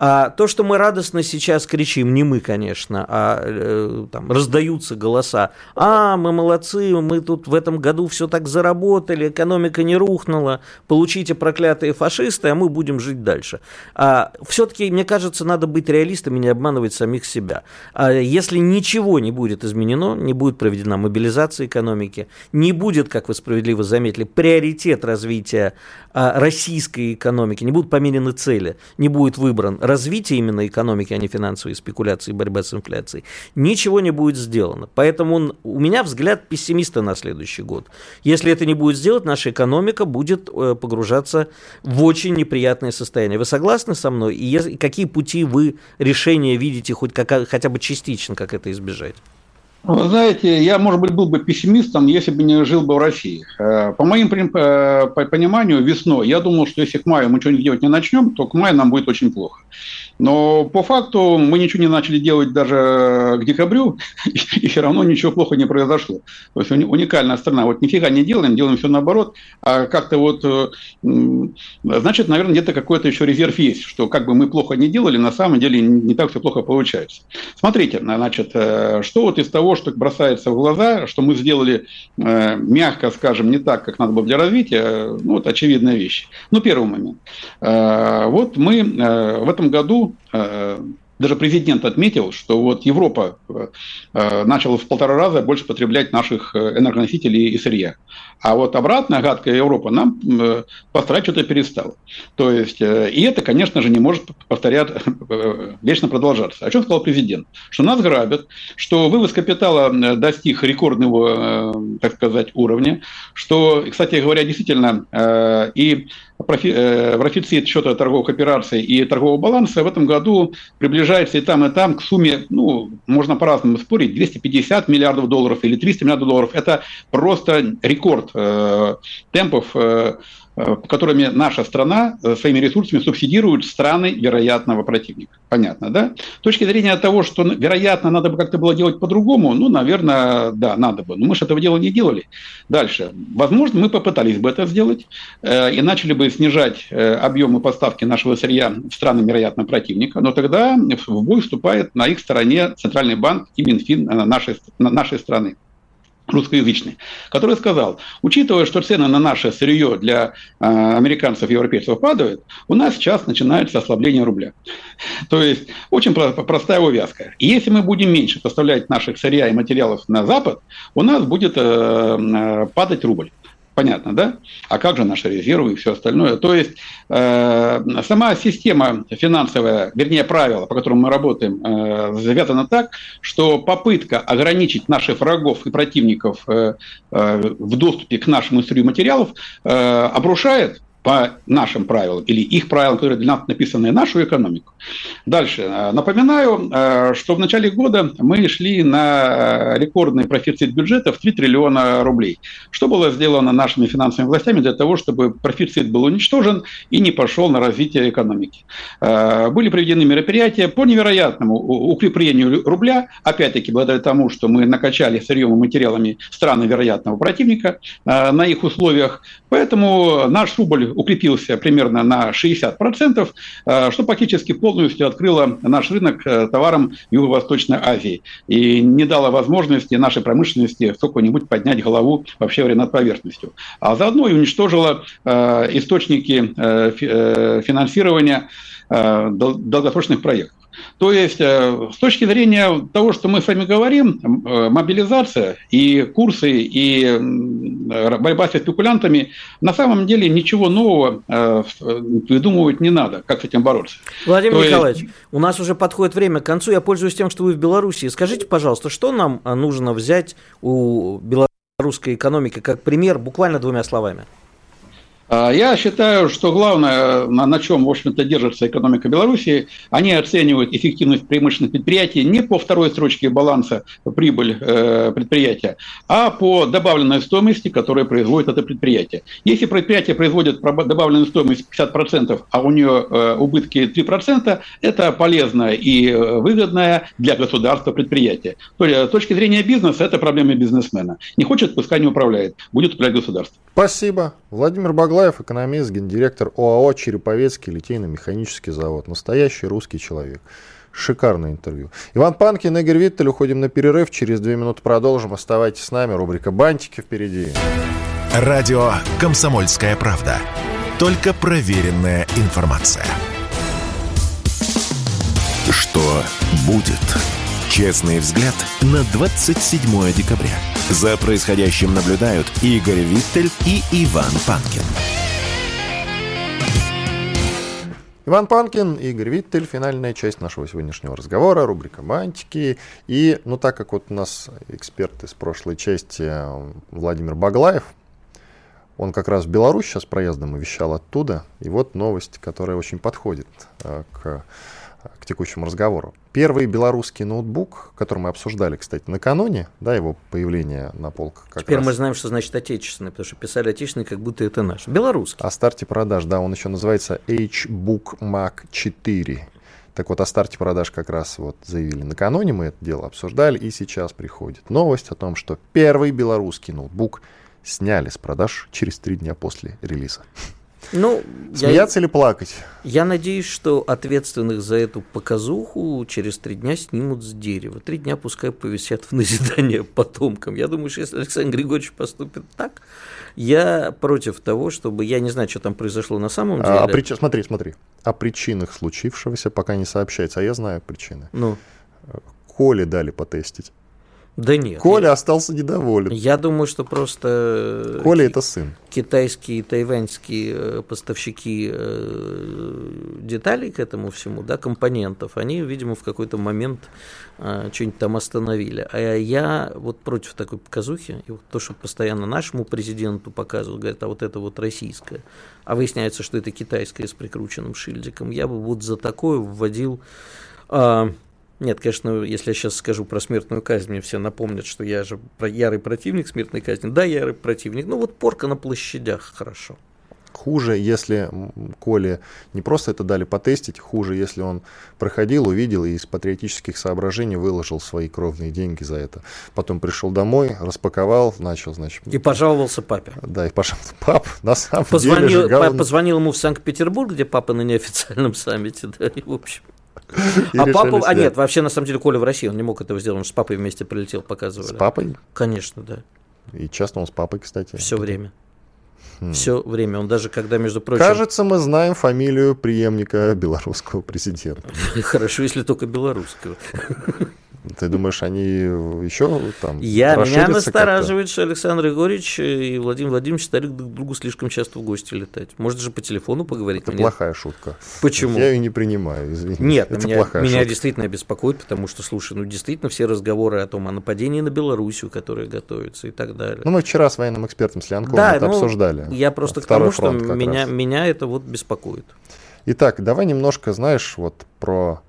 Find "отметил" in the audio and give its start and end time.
91.84-92.32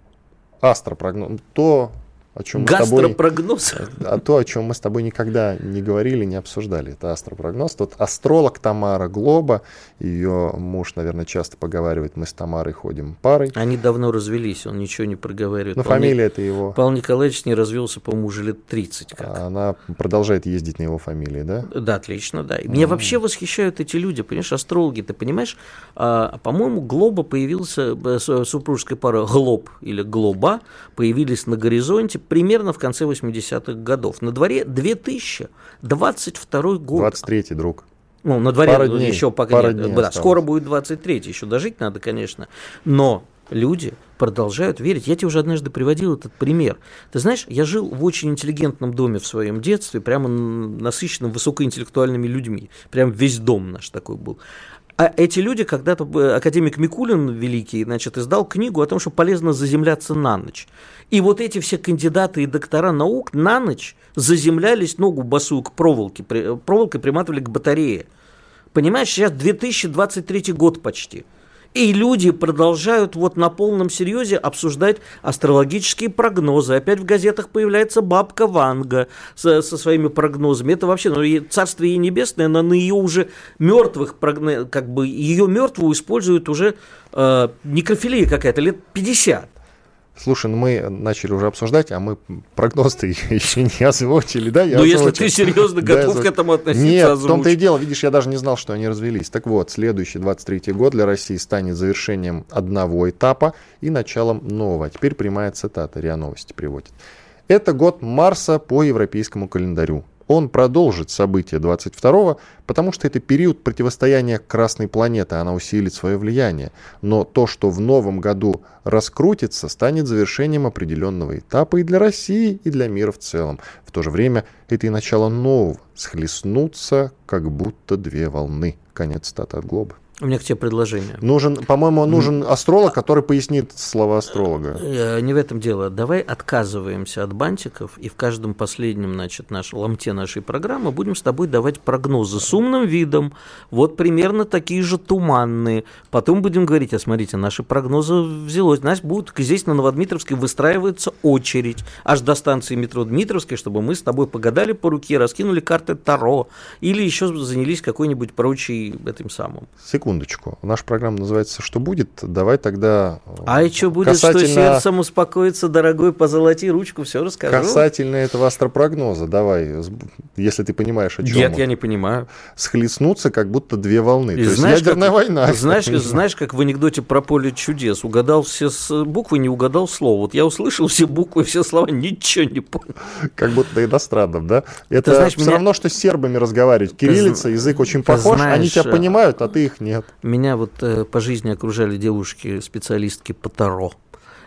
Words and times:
астропрогноз. 0.61 1.39
То, 1.53 1.91
о 2.39 2.43
чем 2.43 2.65
Гастропрогноз. 2.65 3.73
Мы 3.73 3.85
тобой, 3.85 4.07
а 4.07 4.19
то, 4.19 4.37
о 4.37 4.45
чем 4.45 4.63
мы 4.65 4.73
с 4.73 4.79
тобой 4.79 5.03
никогда 5.03 5.57
не 5.59 5.81
говорили, 5.81 6.23
не 6.23 6.35
обсуждали. 6.35 6.93
Это 6.93 7.11
астропрогноз. 7.11 7.75
Тут 7.75 7.93
астролог 7.97 8.59
Тамара 8.59 9.09
Глоба, 9.09 9.61
ее 9.99 10.53
муж, 10.53 10.95
наверное, 10.95 11.25
часто 11.25 11.57
поговаривает, 11.57 12.15
мы 12.15 12.25
с 12.25 12.33
Тамарой 12.33 12.73
ходим 12.73 13.17
парой. 13.21 13.51
Они 13.55 13.75
давно 13.75 14.11
развелись, 14.11 14.65
он 14.65 14.79
ничего 14.79 15.05
не 15.05 15.15
проговаривает. 15.15 15.75
Но 15.75 15.83
Павел, 15.83 16.01
фамилия 16.01 16.23
это 16.25 16.41
его. 16.41 16.71
Павел 16.71 16.91
Николаевич 16.91 17.45
не 17.45 17.53
развелся, 17.53 17.99
по-моему, 17.99 18.27
уже 18.27 18.43
лет 18.43 18.65
30. 18.67 19.13
Как. 19.13 19.27
А 19.27 19.47
она 19.47 19.75
продолжает 19.97 20.45
ездить 20.45 20.79
на 20.79 20.83
его 20.83 20.97
фамилии, 20.97 21.41
да? 21.41 21.65
Да, 21.75 21.95
отлично, 21.95 22.43
да. 22.43 22.57
Меня 22.63 22.85
mm. 22.85 22.89
вообще 22.89 23.19
восхищают 23.19 23.79
эти 23.79 23.97
люди, 23.97 24.23
понимаешь, 24.23 24.53
астрологи, 24.53 25.01
ты 25.01 25.13
понимаешь? 25.13 25.57
А, 25.95 26.37
по-моему, 26.43 26.81
Глоба 26.81 27.23
появился, 27.23 27.97
э, 28.01 28.19
супружеская 28.45 28.97
пара 28.97 29.25
Глоб 29.25 29.69
или 29.81 30.01
Глоба 30.01 30.61
появились 30.95 31.47
на 31.47 31.57
горизонте 31.57 32.19
примерно 32.29 32.71
в 32.71 32.79
конце 32.79 33.03
80-х 33.03 33.73
годов. 33.73 34.21
На 34.21 34.31
дворе 34.31 34.63
2022 34.63 36.77
год. 36.77 37.13
23-й, 37.13 37.55
друг. 37.55 37.83
Ну, 38.23 38.39
на 38.39 38.51
дворе 38.51 38.73
пара 38.73 38.87
дней, 38.87 39.11
еще 39.11 39.31
пока 39.31 39.53
пара 39.53 39.73
нет. 39.73 39.87
Дней 39.87 39.95
да, 39.95 40.11
скоро 40.11 40.41
будет 40.41 40.63
23-й, 40.63 41.27
еще 41.27 41.45
дожить 41.45 41.79
надо, 41.79 41.99
конечно. 41.99 42.47
Но 42.85 43.23
люди 43.49 43.93
продолжают 44.17 44.79
верить. 44.79 45.07
Я 45.07 45.15
тебе 45.15 45.27
уже 45.27 45.39
однажды 45.39 45.69
приводил 45.69 46.15
этот 46.15 46.33
пример. 46.33 46.77
Ты 47.11 47.19
знаешь, 47.19 47.45
я 47.47 47.65
жил 47.65 47.87
в 47.87 48.03
очень 48.03 48.29
интеллигентном 48.29 48.93
доме 48.93 49.19
в 49.19 49.25
своем 49.25 49.61
детстве, 49.61 50.01
прямо 50.01 50.27
насыщенном 50.27 51.31
высокоинтеллектуальными 51.31 52.27
людьми. 52.27 52.69
Прям 52.91 53.11
весь 53.11 53.39
дом 53.39 53.71
наш 53.71 53.89
такой 53.89 54.17
был. 54.17 54.39
А 54.99 55.13
эти 55.15 55.39
люди, 55.39 55.63
когда-то 55.63 56.03
э, 56.19 56.35
академик 56.35 56.77
Микулин 56.77 57.29
великий, 57.29 57.85
значит, 57.85 58.17
издал 58.17 58.43
книгу 58.43 58.81
о 58.81 58.85
том, 58.85 58.99
что 58.99 59.09
полезно 59.09 59.53
заземляться 59.53 60.13
на 60.13 60.35
ночь. 60.35 60.67
И 61.09 61.21
вот 61.21 61.39
эти 61.39 61.61
все 61.61 61.77
кандидаты 61.77 62.43
и 62.43 62.45
доктора 62.45 62.91
наук 62.91 63.33
на 63.33 63.61
ночь 63.61 63.95
заземлялись 64.15 64.97
ногу 64.97 65.23
босую 65.23 65.63
к 65.63 65.71
проволоке, 65.71 66.23
проволокой 66.23 66.99
приматывали 66.99 67.39
к 67.39 67.47
батарее. 67.49 68.07
Понимаешь, 68.73 69.07
сейчас 69.07 69.31
2023 69.31 70.51
год 70.51 70.81
почти– 70.81 71.25
и 71.73 71.93
люди 71.93 72.31
продолжают 72.31 73.15
вот 73.15 73.37
на 73.37 73.49
полном 73.49 73.89
серьезе 73.89 74.37
обсуждать 74.37 74.97
астрологические 75.21 76.09
прогнозы. 76.09 76.75
Опять 76.75 76.99
в 76.99 77.05
газетах 77.05 77.49
появляется 77.49 78.01
бабка 78.01 78.47
Ванга 78.47 79.07
со, 79.35 79.61
со 79.61 79.77
своими 79.77 80.07
прогнозами. 80.07 80.73
Это 80.73 80.87
вообще, 80.87 81.09
ну, 81.09 81.45
царство 81.49 81.83
ей 81.83 81.97
небесное, 81.97 82.47
но 82.47 82.61
на 82.61 82.73
ее 82.73 82.95
уже 82.95 83.29
мертвых, 83.59 84.15
как 84.19 84.89
бы, 84.89 85.07
ее 85.07 85.47
мертвую 85.47 85.93
используют 85.93 86.49
уже 86.49 86.75
э, 87.13 87.47
некрофилия 87.63 88.27
какая-то, 88.27 88.61
лет 88.61 88.83
50. 88.93 89.58
Слушай, 90.21 90.51
ну 90.51 90.57
мы 90.57 90.89
начали 90.89 91.31
уже 91.31 91.47
обсуждать, 91.47 91.91
а 91.91 91.99
мы 91.99 92.17
прогноз-то 92.55 93.07
еще 93.29 93.63
не 93.63 93.85
озвучили, 93.85 94.49
да? 94.49 94.65
Ну, 94.65 94.83
если 94.83 95.11
ты 95.11 95.29
серьезно 95.29 95.81
готов 95.81 96.17
да, 96.17 96.21
к 96.21 96.25
этому 96.25 96.53
относиться, 96.53 96.85
Нет, 96.85 97.07
озвучь. 97.07 97.25
в 97.25 97.27
том-то 97.27 97.49
и 97.49 97.55
дело, 97.55 97.77
видишь, 97.77 98.03
я 98.03 98.11
даже 98.11 98.27
не 98.27 98.35
знал, 98.35 98.57
что 98.57 98.73
они 98.73 98.87
развелись. 98.87 99.29
Так 99.29 99.47
вот, 99.47 99.71
следующий 99.71 100.19
23-й 100.19 100.73
год 100.73 100.91
для 100.91 101.05
России 101.05 101.37
станет 101.37 101.77
завершением 101.77 102.45
одного 102.49 103.09
этапа 103.09 103.53
и 103.79 103.89
началом 103.89 104.45
нового. 104.45 104.87
А 104.87 104.89
теперь 104.89 105.15
прямая 105.15 105.51
цитата, 105.51 105.99
РИА 105.99 106.17
Новости 106.17 106.51
приводит. 106.51 106.91
Это 107.47 107.71
год 107.71 108.01
Марса 108.01 108.59
по 108.59 108.83
европейскому 108.83 109.47
календарю 109.47 110.03
он 110.29 110.47
продолжит 110.47 111.09
события 111.09 111.57
22-го, 111.57 112.39
потому 112.67 112.91
что 112.91 113.07
это 113.07 113.19
период 113.19 113.63
противостояния 113.63 114.37
Красной 114.37 114.87
планеты, 114.87 115.35
она 115.35 115.55
усилит 115.55 115.91
свое 115.91 116.17
влияние. 116.17 116.71
Но 117.01 117.23
то, 117.23 117.47
что 117.47 117.71
в 117.71 117.79
новом 117.81 118.21
году 118.21 118.61
раскрутится, 118.83 119.67
станет 119.67 120.05
завершением 120.05 120.67
определенного 120.67 121.39
этапа 121.39 121.77
и 121.77 121.83
для 121.83 121.97
России, 121.97 122.61
и 122.63 122.69
для 122.69 122.87
мира 122.87 123.11
в 123.11 123.17
целом. 123.17 123.59
В 123.83 123.91
то 123.91 124.03
же 124.03 124.11
время 124.11 124.45
это 124.67 124.85
и 124.85 124.91
начало 124.91 125.29
нового, 125.29 125.79
схлестнуться 125.95 127.11
как 127.25 127.49
будто 127.49 127.97
две 127.97 128.29
волны. 128.29 128.77
Конец 128.93 129.29
стата 129.29 129.57
от 129.57 129.65
Глоба. 129.65 129.95
У 130.21 130.25
меня 130.25 130.37
к 130.37 130.43
тебе 130.43 130.57
предложение. 130.57 131.17
Нужен, 131.21 131.55
по-моему, 131.55 132.05
нужен 132.05 132.43
астролог, 132.43 132.93
который 132.93 133.23
пояснит 133.23 133.71
слова 133.73 134.17
астролога. 134.17 134.77
Э, 134.81 135.21
не 135.21 135.33
в 135.33 135.37
этом 135.37 135.61
дело. 135.61 135.89
Давай 135.89 136.19
отказываемся 136.19 137.23
от 137.23 137.31
бантиков 137.31 137.97
и 137.97 138.09
в 138.09 138.15
каждом 138.15 138.53
последнем, 138.53 139.13
значит, 139.13 139.49
наш, 139.49 139.71
ломте 139.71 140.11
нашей 140.11 140.41
программы 140.41 140.91
будем 140.91 141.15
с 141.15 141.21
тобой 141.21 141.47
давать 141.47 141.79
прогнозы 141.79 142.41
с 142.41 142.53
умным 142.53 142.85
видом. 142.85 143.33
Вот 143.71 143.95
примерно 143.95 144.43
такие 144.43 144.83
же 144.83 144.97
туманные. 144.97 145.85
Потом 146.11 146.41
будем 146.41 146.65
говорить, 146.65 146.93
а 146.93 146.99
смотрите, 146.99 147.37
наши 147.37 147.63
прогнозы 147.63 148.15
взялось. 148.15 148.81
Значит, 148.81 149.05
будут 149.05 149.31
здесь 149.37 149.67
на 149.67 149.73
Новодмитровской 149.73 150.35
выстраивается 150.35 151.13
очередь 151.23 151.85
аж 152.03 152.19
до 152.19 152.35
станции 152.35 152.75
метро 152.75 153.05
Дмитровской, 153.05 153.55
чтобы 153.55 153.81
мы 153.81 153.95
с 153.95 154.01
тобой 154.01 154.27
погадали 154.27 154.73
по 154.73 154.89
руке, 154.89 155.17
раскинули 155.17 155.61
карты 155.61 155.95
Таро 155.95 156.49
или 156.81 157.01
еще 157.01 157.33
занялись 157.33 157.81
какой-нибудь 157.81 158.33
прочей 158.33 158.99
этим 159.05 159.29
самым. 159.29 159.69
Секунду 159.81 160.08
секундочку. 160.09 160.57
Наша 160.63 160.83
программа 160.83 161.19
называется 161.19 161.61
«Что 161.61 161.79
будет?». 161.79 162.09
Давай 162.21 162.57
тогда... 162.57 163.19
Э, 163.27 163.43
а 163.45 163.63
и 163.63 163.69
что 163.69 163.91
будет, 163.91 164.09
касательно... 164.09 164.47
что 164.47 164.53
сердцем 164.53 164.99
успокоится, 164.99 165.67
дорогой, 165.67 166.13
позолоти 166.13 166.69
ручку, 166.69 167.03
все 167.03 167.23
расскажу. 167.23 167.55
Касательно 167.55 168.15
этого 168.15 168.47
астропрогноза, 168.47 169.27
давай, 169.27 169.75
если 170.35 170.63
ты 170.63 170.73
понимаешь, 170.73 171.19
о 171.19 171.23
чем 171.23 171.37
Нет, 171.37 171.53
он. 171.53 171.59
я 171.59 171.65
не 171.67 171.75
понимаю. 171.75 172.27
Схлестнуться, 172.55 173.29
как 173.29 173.51
будто 173.51 173.77
две 173.77 174.01
волны. 174.01 174.31
И 174.31 174.43
То 174.43 174.55
знаешь, 174.55 174.77
есть 174.77 174.87
ядерная 174.87 175.09
как, 175.09 175.15
война. 175.15 175.53
Знаешь, 175.53 175.85
знаешь, 175.85 176.35
как 176.35 176.53
в 176.53 176.61
анекдоте 176.61 177.01
про 177.01 177.21
поле 177.21 177.51
чудес. 177.51 178.03
Угадал 178.03 178.41
все 178.41 178.69
буквы, 179.05 179.37
не 179.37 179.49
угадал 179.49 179.87
слово. 179.87 180.21
Вот 180.21 180.33
я 180.33 180.45
услышал 180.45 180.87
все 180.87 181.05
буквы, 181.05 181.43
все 181.43 181.63
слова, 181.63 181.87
ничего 181.87 182.45
не 182.45 182.61
понял. 182.61 182.95
Как 183.35 183.51
будто 183.51 183.83
иностранным, 183.83 184.47
да? 184.47 184.63
Это 184.89 185.15
знаешь, 185.15 185.33
все 185.33 185.41
меня... 185.41 185.51
равно, 185.53 185.73
что 185.73 185.87
с 185.87 185.93
сербами 185.93 186.37
разговаривать. 186.37 186.97
Кириллица, 186.97 187.49
язык 187.49 187.79
очень 187.79 188.03
похож, 188.03 188.37
знаешь, 188.37 188.59
они 188.59 188.69
тебя 188.69 188.83
понимают, 188.83 189.41
а 189.41 189.47
ты 189.47 189.65
их 189.65 189.79
нет. 189.79 189.98
Меня 190.23 190.57
вот 190.57 190.81
э, 190.81 191.05
по 191.05 191.19
жизни 191.19 191.51
окружали 191.51 191.97
девушки-специалистки 191.97 193.31
по 193.31 193.49
Таро. 193.49 193.93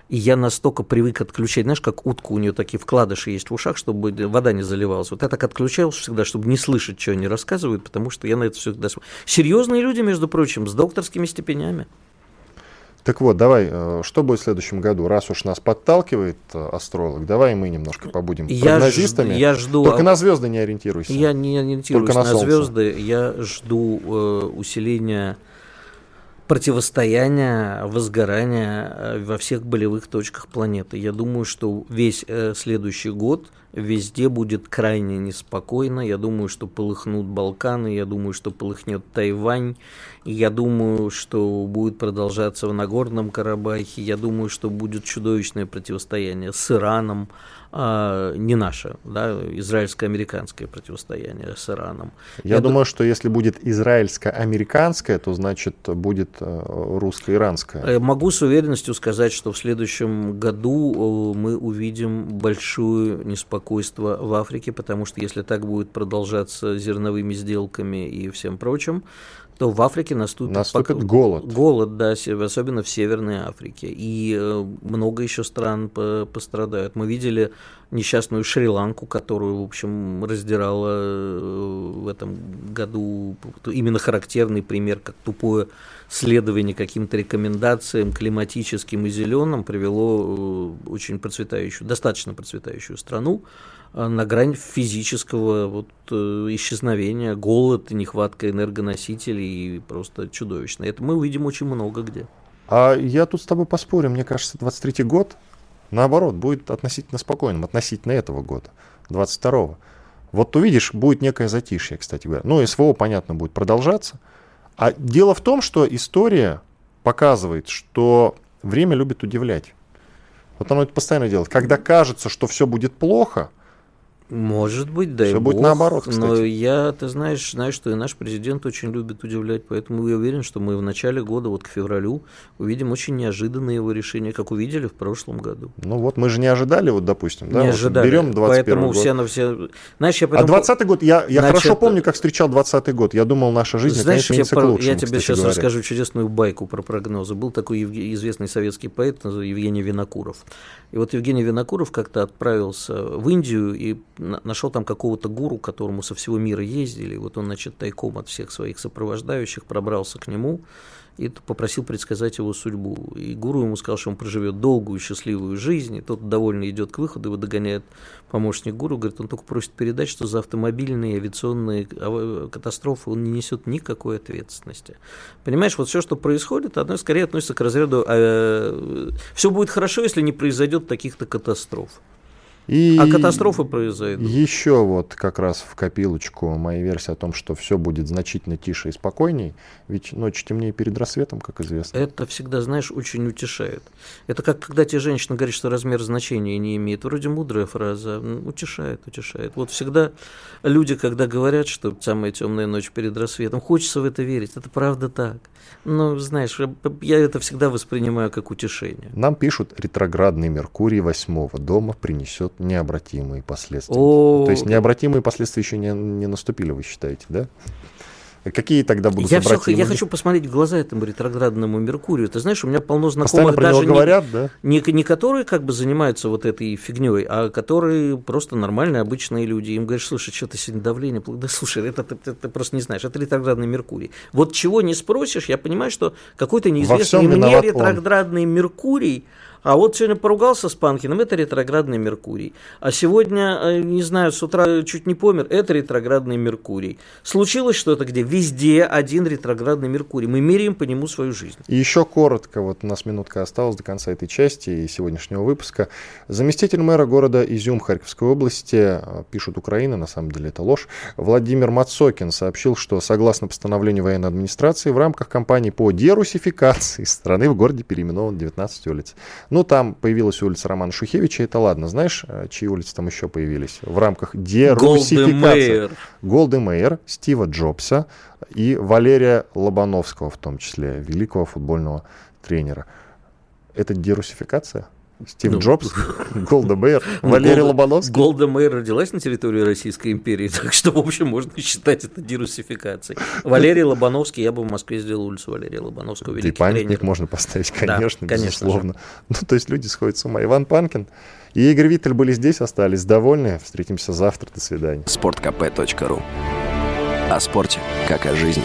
И 0.09 0.17
я 0.17 0.37
настолько 0.37 0.83
привык 0.83 1.23
отключать, 1.23 1.65
знаешь, 1.65 1.81
как 1.81 2.05
утку, 2.05 2.35
у 2.35 2.39
нее 2.39 2.53
такие 2.53 2.79
вкладыши 2.79 3.31
есть 3.31 3.49
в 3.49 3.55
ушах, 3.55 3.79
чтобы 3.79 4.13
вода 4.29 4.53
не 4.53 4.63
заливалась. 4.63 5.11
Вот 5.11 5.23
я 5.23 5.29
так 5.29 5.43
отключался 5.43 6.01
всегда, 6.01 6.25
чтобы 6.27 6.49
не 6.49 6.59
слышать, 6.59 7.01
что 7.01 7.13
они 7.13 7.27
рассказывают, 7.27 7.85
потому 7.85 8.11
что 8.11 8.27
я 8.27 8.37
на 8.37 8.45
это 8.45 8.59
всегда... 8.59 8.89
Серьезные 9.25 9.81
люди, 9.81 10.01
между 10.01 10.29
прочим, 10.29 10.67
с 10.67 10.75
докторскими 10.75 11.25
степенями. 11.25 11.87
Так 13.05 13.21
вот, 13.21 13.37
давай, 13.37 13.69
э, 13.71 14.01
что 14.05 14.23
будет 14.23 14.41
в 14.41 14.45
следующем 14.45 14.81
году? 14.81 15.09
Раз 15.09 15.29
уж 15.29 15.45
нас 15.45 15.59
подталкивает 15.59 16.37
э, 16.55 16.69
астролог, 16.73 17.27
давай 17.27 17.57
мы 17.57 17.69
немножко 17.69 18.09
побудем 18.09 18.47
я 18.47 18.77
прогнозистами. 18.77 19.35
Ж, 19.35 19.39
я 19.39 19.55
жду... 19.55 19.85
Только 19.85 20.05
на 20.05 20.15
звезды 20.15 20.49
не 20.49 20.59
ориентируйся. 20.59 21.13
Я 21.13 21.33
не 21.33 21.59
ориентируюсь 21.59 22.07
Только 22.07 22.25
на, 22.25 22.33
на 22.33 22.39
звезды. 22.39 22.95
Я 22.97 23.35
жду 23.39 24.01
э, 24.05 24.47
усиления 24.57 25.37
противостояния, 26.47 27.85
возгорания 27.87 28.95
э, 28.97 29.25
во 29.25 29.39
всех 29.39 29.65
болевых 29.65 30.07
точках 30.07 30.49
планеты. 30.49 30.99
Я 30.99 31.13
думаю, 31.13 31.45
что 31.45 31.85
весь 31.89 32.25
э, 32.27 32.55
следующий 32.57 33.11
год 33.11 33.51
везде 33.73 34.29
будет 34.29 34.69
крайне 34.69 35.19
неспокойно. 35.19 36.01
Я 36.01 36.19
думаю, 36.19 36.49
что 36.49 36.67
полыхнут 36.67 37.27
Балканы, 37.27 37.95
я 37.95 38.05
думаю, 38.05 38.33
что 38.33 38.51
полыхнет 38.51 39.03
Тайвань, 39.13 39.77
я 40.25 40.51
думаю, 40.51 41.11
что 41.11 41.67
будет 41.67 41.99
продолжаться 41.99 42.69
в 42.69 42.75
Нагорном 42.75 43.31
Карабахе, 43.31 44.03
я 44.03 44.17
думаю, 44.17 44.49
что 44.49 44.69
будет 44.69 45.05
чудовищное 45.05 45.67
противостояние 45.67 46.53
с 46.53 46.71
Ираном, 46.71 47.29
а, 47.75 48.35
не 48.37 48.55
наше, 48.55 48.97
да, 49.03 49.33
израильско-американское 49.33 50.69
противостояние 50.69 51.55
с 51.57 51.71
Ираном. 51.71 52.13
Я, 52.45 52.57
Я 52.57 52.61
думаю, 52.61 52.85
д... 52.85 52.91
что 52.91 53.03
если 53.03 53.31
будет 53.31 53.67
израильско-американское, 53.67 55.19
то 55.19 55.33
значит 55.33 55.77
будет 55.87 56.37
э, 56.41 56.63
русско-иранское. 56.67 57.83
Э, 57.83 57.99
могу 57.99 58.31
с 58.31 58.43
уверенностью 58.43 58.93
сказать, 58.93 59.33
что 59.33 59.53
в 59.53 59.59
следующем 59.59 60.39
году 60.39 61.33
э, 61.35 61.39
мы 61.39 61.57
увидим 61.57 62.29
большое 62.29 63.25
неспокойство 63.25 64.19
в 64.21 64.35
Африке, 64.35 64.71
потому 64.73 65.07
что 65.07 65.23
если 65.23 65.41
так 65.41 65.65
будет 65.67 65.93
продолжаться 65.93 66.77
зерновыми 66.77 67.33
сделками 67.33 68.07
и 68.07 68.29
всем 68.29 68.59
прочим, 68.59 69.03
то 69.63 69.71
в 69.71 69.81
Африке 69.81 70.17
наступит, 70.17 70.57
наступит 70.57 70.97
пок... 70.97 71.05
голод. 71.05 71.53
Голод, 71.53 71.97
да, 71.97 72.15
особенно 72.15 72.83
в 72.83 72.89
Северной 72.89 73.37
Африке. 73.37 73.87
И 73.87 74.37
э, 74.37 74.67
много 74.83 75.23
еще 75.23 75.45
стран 75.45 75.89
по 75.89 76.27
пострадают. 76.33 76.97
Мы 76.97 77.07
видели 77.07 77.53
несчастную 77.93 78.43
Шри-Ланку, 78.43 79.07
которую, 79.07 79.61
в 79.61 79.63
общем, 79.63 80.25
раздирала 80.25 80.89
э, 80.91 81.93
в 81.95 82.09
этом 82.09 82.37
году 82.75 83.37
именно 83.67 84.01
характерный 84.01 84.63
пример, 84.63 84.99
как 84.99 85.15
тупое 85.23 85.69
следование 86.09 86.75
каким-то 86.75 87.17
рекомендациям 87.17 88.13
климатическим 88.13 89.07
и 89.07 89.11
зеленым 89.11 89.63
привело 89.63 90.75
э, 90.87 90.91
очень 90.91 91.21
процветающую, 91.21 91.87
достаточно 91.87 92.35
процветающую 92.35 92.97
страну 92.97 93.45
на 93.95 94.25
грань 94.25 94.55
физического 94.55 95.67
вот, 95.67 95.89
э, 96.11 96.15
исчезновения, 96.51 97.35
голод, 97.35 97.91
нехватка 97.91 98.49
энергоносителей 98.49 99.81
просто 99.81 100.29
чудовищно. 100.29 100.85
Это 100.85 101.03
мы 101.03 101.15
увидим 101.15 101.45
очень 101.45 101.67
много 101.67 102.03
где. 102.03 102.27
А 102.69 102.95
я 102.95 103.27
тут 103.27 103.43
с 103.43 103.47
тобой 103.47 103.67
поспорю, 103.67 104.09
мне 104.09 104.25
кажется, 104.25 104.57
23-й 104.57 105.05
год, 105.05 105.37
наоборот, 105.91 106.35
будет 106.35 106.71
относительно 106.71 107.19
спокойным, 107.19 107.65
относительно 107.65 108.13
этого 108.13 108.41
года, 108.41 108.71
22-го. 109.11 109.77
Вот 110.33 110.57
увидишь, 110.57 110.95
будет 110.95 111.21
некое 111.21 111.49
затишье, 111.49 111.99
кстати 111.99 112.27
говоря. 112.27 112.43
Ну, 112.45 112.67
СВО, 112.67 112.95
понятно, 112.95 113.35
будет 113.35 113.53
продолжаться. 113.53 114.19
А 114.79 114.93
дело 114.93 115.35
в 115.35 115.43
том, 115.43 115.61
что 115.61 115.87
история 115.87 116.63
показывает, 117.03 117.69
что 117.69 118.37
время 118.63 118.97
любит 118.97 119.23
удивлять. 119.23 119.75
Вот 120.59 120.73
оно 120.73 120.85
это 120.85 120.95
постоянно 120.95 121.29
делает. 121.29 121.51
Когда 121.51 121.77
кажется, 121.77 122.31
что 122.31 122.47
все 122.47 122.67
будет 122.67 122.95
плохо– 122.95 123.51
может 124.33 124.89
быть, 124.89 125.15
да. 125.15 125.27
Все 125.27 125.41
будет 125.41 125.57
бог, 125.57 125.63
наоборот, 125.63 126.05
кстати. 126.09 126.19
Но 126.19 126.37
я, 126.37 126.93
ты 126.93 127.07
знаешь, 127.09 127.53
знаешь, 127.53 127.75
что 127.75 127.91
и 127.91 127.95
наш 127.95 128.17
президент 128.17 128.65
очень 128.65 128.91
любит 128.91 129.23
удивлять, 129.23 129.67
поэтому 129.69 130.09
я 130.09 130.17
уверен, 130.17 130.43
что 130.43 130.59
мы 130.59 130.75
в 130.79 130.81
начале 130.81 131.23
года, 131.23 131.51
вот 131.51 131.63
к 131.63 131.69
февралю, 131.69 132.23
увидим 132.59 132.93
очень 132.93 133.15
неожиданные 133.17 133.75
его 133.75 133.93
решения, 133.93 134.33
как 134.33 134.51
увидели 134.51 134.87
в 134.87 134.95
прошлом 134.95 135.37
году. 135.37 135.71
Ну 135.77 135.99
вот 135.99 136.17
мы 136.17 136.31
же 136.31 136.41
не 136.41 136.47
ожидали, 136.47 136.89
вот 136.89 137.05
допустим, 137.05 137.51
да? 137.51 137.61
Не 137.61 137.67
вот 137.67 137.75
ожидали. 137.75 138.07
Берем 138.07 138.33
21 138.33 138.65
поэтому 138.65 138.87
год. 138.87 138.97
все 138.97 139.13
на 139.13 139.27
все... 139.27 139.69
Знаешь, 139.99 140.17
я 140.23 140.29
потом... 140.29 140.45
А 140.45 140.49
20 140.49 140.87
год, 140.87 141.03
я, 141.03 141.27
я 141.29 141.41
Значит, 141.41 141.57
хорошо 141.59 141.77
помню, 141.77 142.03
как 142.03 142.15
встречал 142.15 142.49
20 142.49 142.95
год. 142.95 143.13
Я 143.13 143.27
думал, 143.27 143.53
наша 143.53 143.79
жизнь 143.79 144.01
знаешь, 144.01 144.31
я, 144.31 144.45
к 144.45 144.53
лучшему, 144.57 144.79
я 144.79 144.95
тебе 144.95 145.21
сейчас 145.21 145.41
говоря. 145.41 145.51
расскажу 145.51 145.83
чудесную 145.83 146.31
байку 146.31 146.67
про 146.67 146.81
прогнозы. 146.81 147.35
Был 147.35 147.51
такой 147.51 147.83
известный 148.15 148.49
советский 148.49 148.89
поэт 148.89 149.23
Евгений 149.25 149.83
Винокуров. 149.83 150.39
И 150.91 150.97
вот 150.97 151.13
Евгений 151.13 151.43
Винокуров 151.43 151.91
как-то 151.91 152.23
отправился 152.23 152.95
в 152.95 153.29
Индию 153.29 153.75
и 153.75 153.97
нашел 154.45 154.71
там 154.71 154.85
какого-то 154.85 155.29
гуру, 155.29 155.59
к 155.59 155.65
которому 155.65 156.03
со 156.03 156.15
всего 156.15 156.39
мира 156.39 156.63
ездили. 156.63 157.17
Вот 157.17 157.39
он, 157.39 157.47
значит, 157.47 157.77
тайком 157.77 158.19
от 158.19 158.29
всех 158.29 158.51
своих 158.51 158.79
сопровождающих 158.79 159.65
пробрался 159.65 160.19
к 160.19 160.29
нему 160.29 160.61
и 161.19 161.29
попросил 161.29 161.85
предсказать 161.85 162.39
его 162.39 162.53
судьбу. 162.53 163.13
И 163.17 163.35
гуру 163.35 163.63
ему 163.63 163.77
сказал, 163.77 163.99
что 163.99 164.11
он 164.11 164.17
проживет 164.17 164.61
долгую 164.61 164.99
счастливую 164.99 165.57
жизнь, 165.57 165.97
и 165.97 166.01
тот 166.01 166.29
довольно 166.29 166.69
идет 166.71 166.93
к 166.93 166.99
выходу, 166.99 167.29
его 167.29 167.37
догоняет 167.37 167.85
помощник 168.31 168.75
гуру, 168.75 168.97
говорит, 168.97 169.21
он 169.21 169.29
только 169.29 169.45
просит 169.45 169.73
передать, 169.73 170.09
что 170.09 170.27
за 170.27 170.39
автомобильные 170.39 171.17
авиационные 171.17 171.87
катастрофы 171.87 173.11
он 173.11 173.25
не 173.25 173.31
несет 173.31 173.67
никакой 173.67 174.17
ответственности. 174.17 174.97
Понимаешь, 175.45 175.77
вот 175.77 175.89
все, 175.89 176.01
что 176.01 176.17
происходит, 176.17 176.79
одно 176.79 176.97
скорее 176.97 177.25
относится 177.25 177.55
к 177.55 177.61
разряду, 177.61 178.05
э, 178.09 179.11
все 179.35 179.51
будет 179.51 179.69
хорошо, 179.69 180.03
если 180.03 180.23
не 180.23 180.33
произойдет 180.33 180.89
таких-то 180.89 181.27
катастроф. 181.27 182.01
И 182.69 182.97
а 182.99 183.09
катастрофы 183.09 183.65
произойдут. 183.65 184.29
Еще 184.29 184.85
вот 184.85 185.15
как 185.15 185.39
раз 185.39 185.65
в 185.69 185.75
копилочку 185.75 186.55
моя 186.55 186.83
версия 186.83 187.13
о 187.13 187.17
том, 187.17 187.33
что 187.33 187.55
все 187.55 187.77
будет 187.77 188.07
значительно 188.07 188.57
тише 188.57 188.91
и 188.91 188.93
спокойней. 188.93 189.55
Ведь 189.89 190.13
ночь 190.13 190.45
темнее 190.45 190.73
перед 190.73 190.97
рассветом, 190.97 191.41
как 191.41 191.61
известно. 191.61 191.99
Это 191.99 192.25
всегда, 192.27 192.61
знаешь, 192.61 192.93
очень 192.93 193.27
утешает. 193.27 193.83
Это 194.27 194.43
как 194.43 194.61
когда 194.61 194.85
тебе 194.85 195.01
женщина 195.01 195.37
говорит, 195.37 195.55
что 195.55 195.71
размер 195.71 196.01
значения 196.03 196.57
не 196.59 196.77
имеет. 196.77 197.05
Вроде 197.05 197.29
мудрая 197.29 197.67
фраза. 197.67 198.21
Утешает, 198.21 199.01
утешает. 199.07 199.53
Вот 199.57 199.71
всегда 199.71 200.13
люди, 200.63 200.95
когда 200.95 201.27
говорят, 201.27 201.67
что 201.67 201.97
самая 202.01 202.31
темная 202.31 202.67
ночь 202.67 202.91
перед 202.93 203.17
рассветом, 203.17 203.61
хочется 203.61 204.01
в 204.01 204.05
это 204.05 204.23
верить. 204.23 204.53
Это 204.55 204.71
правда 204.71 205.09
так. 205.09 205.39
Но, 205.85 206.17
знаешь, 206.19 206.61
я 207.01 207.19
это 207.19 207.41
всегда 207.41 207.69
воспринимаю 207.69 208.31
как 208.31 208.51
утешение. 208.51 209.11
Нам 209.15 209.35
пишут, 209.35 209.75
ретроградный 209.79 210.49
Меркурий 210.49 211.01
восьмого 211.01 211.59
дома 211.59 211.93
принесет 211.93 212.52
необратимые 212.59 213.43
последствия. 213.43 213.97
О... 213.97 214.45
То 214.45 214.51
есть 214.51 214.67
необратимые 214.67 215.23
последствия 215.23 215.63
еще 215.63 215.79
не, 215.79 215.93
не 215.93 216.27
наступили, 216.27 216.73
вы 216.73 216.83
считаете, 216.83 217.25
да? 217.29 217.49
Какие 218.45 218.83
тогда 218.83 219.11
будут 219.11 219.31
я, 219.31 219.41
все, 219.41 219.71
я 219.71 219.87
хочу 219.87 220.09
посмотреть 220.09 220.47
в 220.47 220.51
глаза 220.51 220.77
этому 220.77 221.05
ретроградному 221.05 221.79
Меркурию. 221.79 222.29
Ты 222.29 222.41
знаешь, 222.41 222.65
у 222.65 222.67
меня 222.67 222.81
полно 222.81 223.09
знакомых 223.09 223.55
про 223.55 223.63
даже 223.63 223.85
говорят, 223.85 224.25
не, 224.25 224.31
да? 224.33 224.51
не, 224.65 224.83
не 224.85 225.05
которые 225.05 225.45
как 225.45 225.63
бы 225.63 225.73
занимаются 225.73 226.29
вот 226.29 226.45
этой 226.45 226.75
фигней, 226.75 227.25
а 227.29 227.51
которые 227.51 228.19
просто 228.19 228.57
нормальные, 228.57 229.01
обычные 229.01 229.47
люди. 229.47 229.73
Им 229.73 229.87
говоришь, 229.87 230.09
слушай, 230.09 230.33
что 230.33 230.49
ты 230.49 230.59
сегодня 230.59 230.83
давление... 230.83 231.23
Да 231.25 231.47
слушай, 231.47 231.87
это 231.89 232.03
ты, 232.03 232.17
ты, 232.17 232.35
ты 232.35 232.49
просто 232.49 232.75
не 232.75 232.83
знаешь, 232.83 233.05
это 233.05 233.17
ретроградный 233.21 233.69
Меркурий. 233.69 234.11
Вот 234.33 234.53
чего 234.53 234.83
не 234.83 234.95
спросишь, 234.95 235.49
я 235.49 235.57
понимаю, 235.57 235.93
что 235.93 236.15
какой-то 236.37 236.71
неизвестный 236.71 237.29
мне 237.29 237.61
ретроградный 237.61 238.43
он. 238.43 238.49
Меркурий 238.49 239.25
а 239.63 239.77
вот 239.77 239.97
сегодня 239.97 240.17
поругался 240.17 240.69
с 240.69 240.75
Панкиным, 240.75 241.21
это 241.21 241.37
ретроградный 241.37 241.99
Меркурий. 241.99 242.53
А 242.81 242.91
сегодня, 242.91 243.59
э, 243.63 243.81
не 243.81 244.03
знаю, 244.03 244.33
с 244.33 244.43
утра 244.43 244.83
чуть 244.83 245.07
не 245.07 245.15
помер, 245.15 245.47
это 245.51 245.73
ретроградный 245.73 246.37
Меркурий. 246.37 246.99
Случилось 247.23 247.77
что-то 247.77 248.05
где? 248.05 248.23
Везде 248.23 248.83
один 248.83 249.27
ретроградный 249.27 249.89
Меркурий. 249.89 250.27
Мы 250.27 250.41
меряем 250.41 250.75
по 250.75 250.83
нему 250.83 251.07
свою 251.07 251.33
жизнь. 251.33 251.59
И 251.69 251.77
еще 251.77 252.05
коротко, 252.05 252.61
вот 252.61 252.79
у 252.83 252.87
нас 252.87 253.07
минутка 253.07 253.43
осталась 253.43 253.77
до 253.77 253.83
конца 253.83 254.11
этой 254.11 254.27
части 254.27 254.71
и 254.71 254.89
сегодняшнего 254.89 255.43
выпуска. 255.43 255.89
Заместитель 256.29 256.81
мэра 256.81 257.07
города 257.07 257.45
Изюм 257.45 257.79
Харьковской 257.79 258.29
области, 258.29 259.01
э, 259.01 259.23
пишут 259.31 259.59
Украина, 259.59 259.97
на 259.97 260.07
самом 260.07 260.33
деле 260.33 260.49
это 260.49 260.63
ложь, 260.63 260.89
Владимир 261.17 261.71
Мацокин 261.71 262.33
сообщил, 262.33 262.75
что 262.75 263.01
согласно 263.01 263.47
постановлению 263.47 264.05
военной 264.05 264.29
администрации 264.29 264.91
в 264.91 264.99
рамках 264.99 265.29
кампании 265.29 265.71
по 265.71 265.91
дерусификации 265.93 267.05
страны 267.05 267.49
в 267.49 267.55
городе 267.55 267.85
переименован 267.85 268.37
19 268.37 268.87
улиц. 268.89 269.15
Ну, 269.53 269.65
там 269.65 269.93
появилась 269.93 270.41
улица 270.41 270.67
Романа 270.69 270.93
Шухевича, 270.93 271.43
это 271.43 271.59
ладно. 271.59 271.87
Знаешь, 271.87 272.25
э, 272.27 272.47
чьи 272.49 272.67
улицы 272.67 272.95
там 272.95 273.09
еще 273.09 273.29
появились? 273.29 273.81
В 273.83 273.99
рамках 273.99 274.31
дерусификации. 274.33 275.91
Голды 276.23 276.59
Мейер, 276.59 277.01
Стива 277.05 277.45
Джобса 277.45 278.07
и 278.55 278.77
Валерия 278.77 279.45
Лобановского 279.55 280.31
в 280.31 280.39
том 280.39 280.57
числе, 280.57 281.05
великого 281.07 281.45
футбольного 281.45 282.05
тренера. 282.41 282.87
Это 283.75 283.93
дерусификация? 283.93 284.87
Стив 285.27 285.53
ну, 285.53 285.59
Джобс, 285.59 285.93
Голда 286.35 286.77
Мейер, 286.77 287.03
ну, 287.23 287.31
Валерий 287.31 287.63
Голда, 287.63 287.67
Лобановский. 287.67 288.15
Голда 288.15 288.47
Мейер 288.47 288.75
родилась 288.75 289.13
на 289.13 289.21
территории 289.21 289.61
Российской 289.61 290.13
империи, 290.13 290.49
так 290.63 290.73
что, 290.73 290.91
в 290.91 290.99
общем, 290.99 291.29
можно 291.29 291.53
считать 291.57 292.05
это 292.05 292.21
дерусификацией. 292.21 293.19
Валерий 293.45 293.83
Лобановский, 293.83 294.43
я 294.43 294.53
бы 294.53 294.63
в 294.63 294.71
Москве 294.71 295.01
сделал 295.01 295.27
улицу 295.27 295.53
Валерия 295.53 295.81
Лобановского, 295.81 296.35
великий 296.35 296.49
И 296.49 296.53
памятник 296.53 296.99
тренер. 296.99 297.05
можно 297.05 297.27
поставить, 297.27 297.71
конечно, 297.71 298.27
да, 298.27 298.37
безусловно. 298.37 298.95
Конечно 298.95 299.03
ну, 299.29 299.37
то 299.47 299.55
есть 299.55 299.71
люди 299.71 299.87
сходят 299.87 300.17
с 300.17 300.25
ума. 300.25 300.43
Иван 300.43 300.67
Панкин 300.67 301.07
и 301.55 301.71
Игорь 301.71 301.89
Виттель 301.89 302.15
были 302.15 302.33
здесь, 302.33 302.61
остались 302.61 303.05
довольны. 303.05 303.61
Встретимся 303.63 304.13
завтра. 304.13 304.49
До 304.55 304.61
свидания. 304.61 305.05
Спорткп.ру 305.07 306.23
О 307.31 307.41
спорте, 307.41 307.81
как 308.09 308.27
о 308.27 308.35
жизни. 308.35 308.65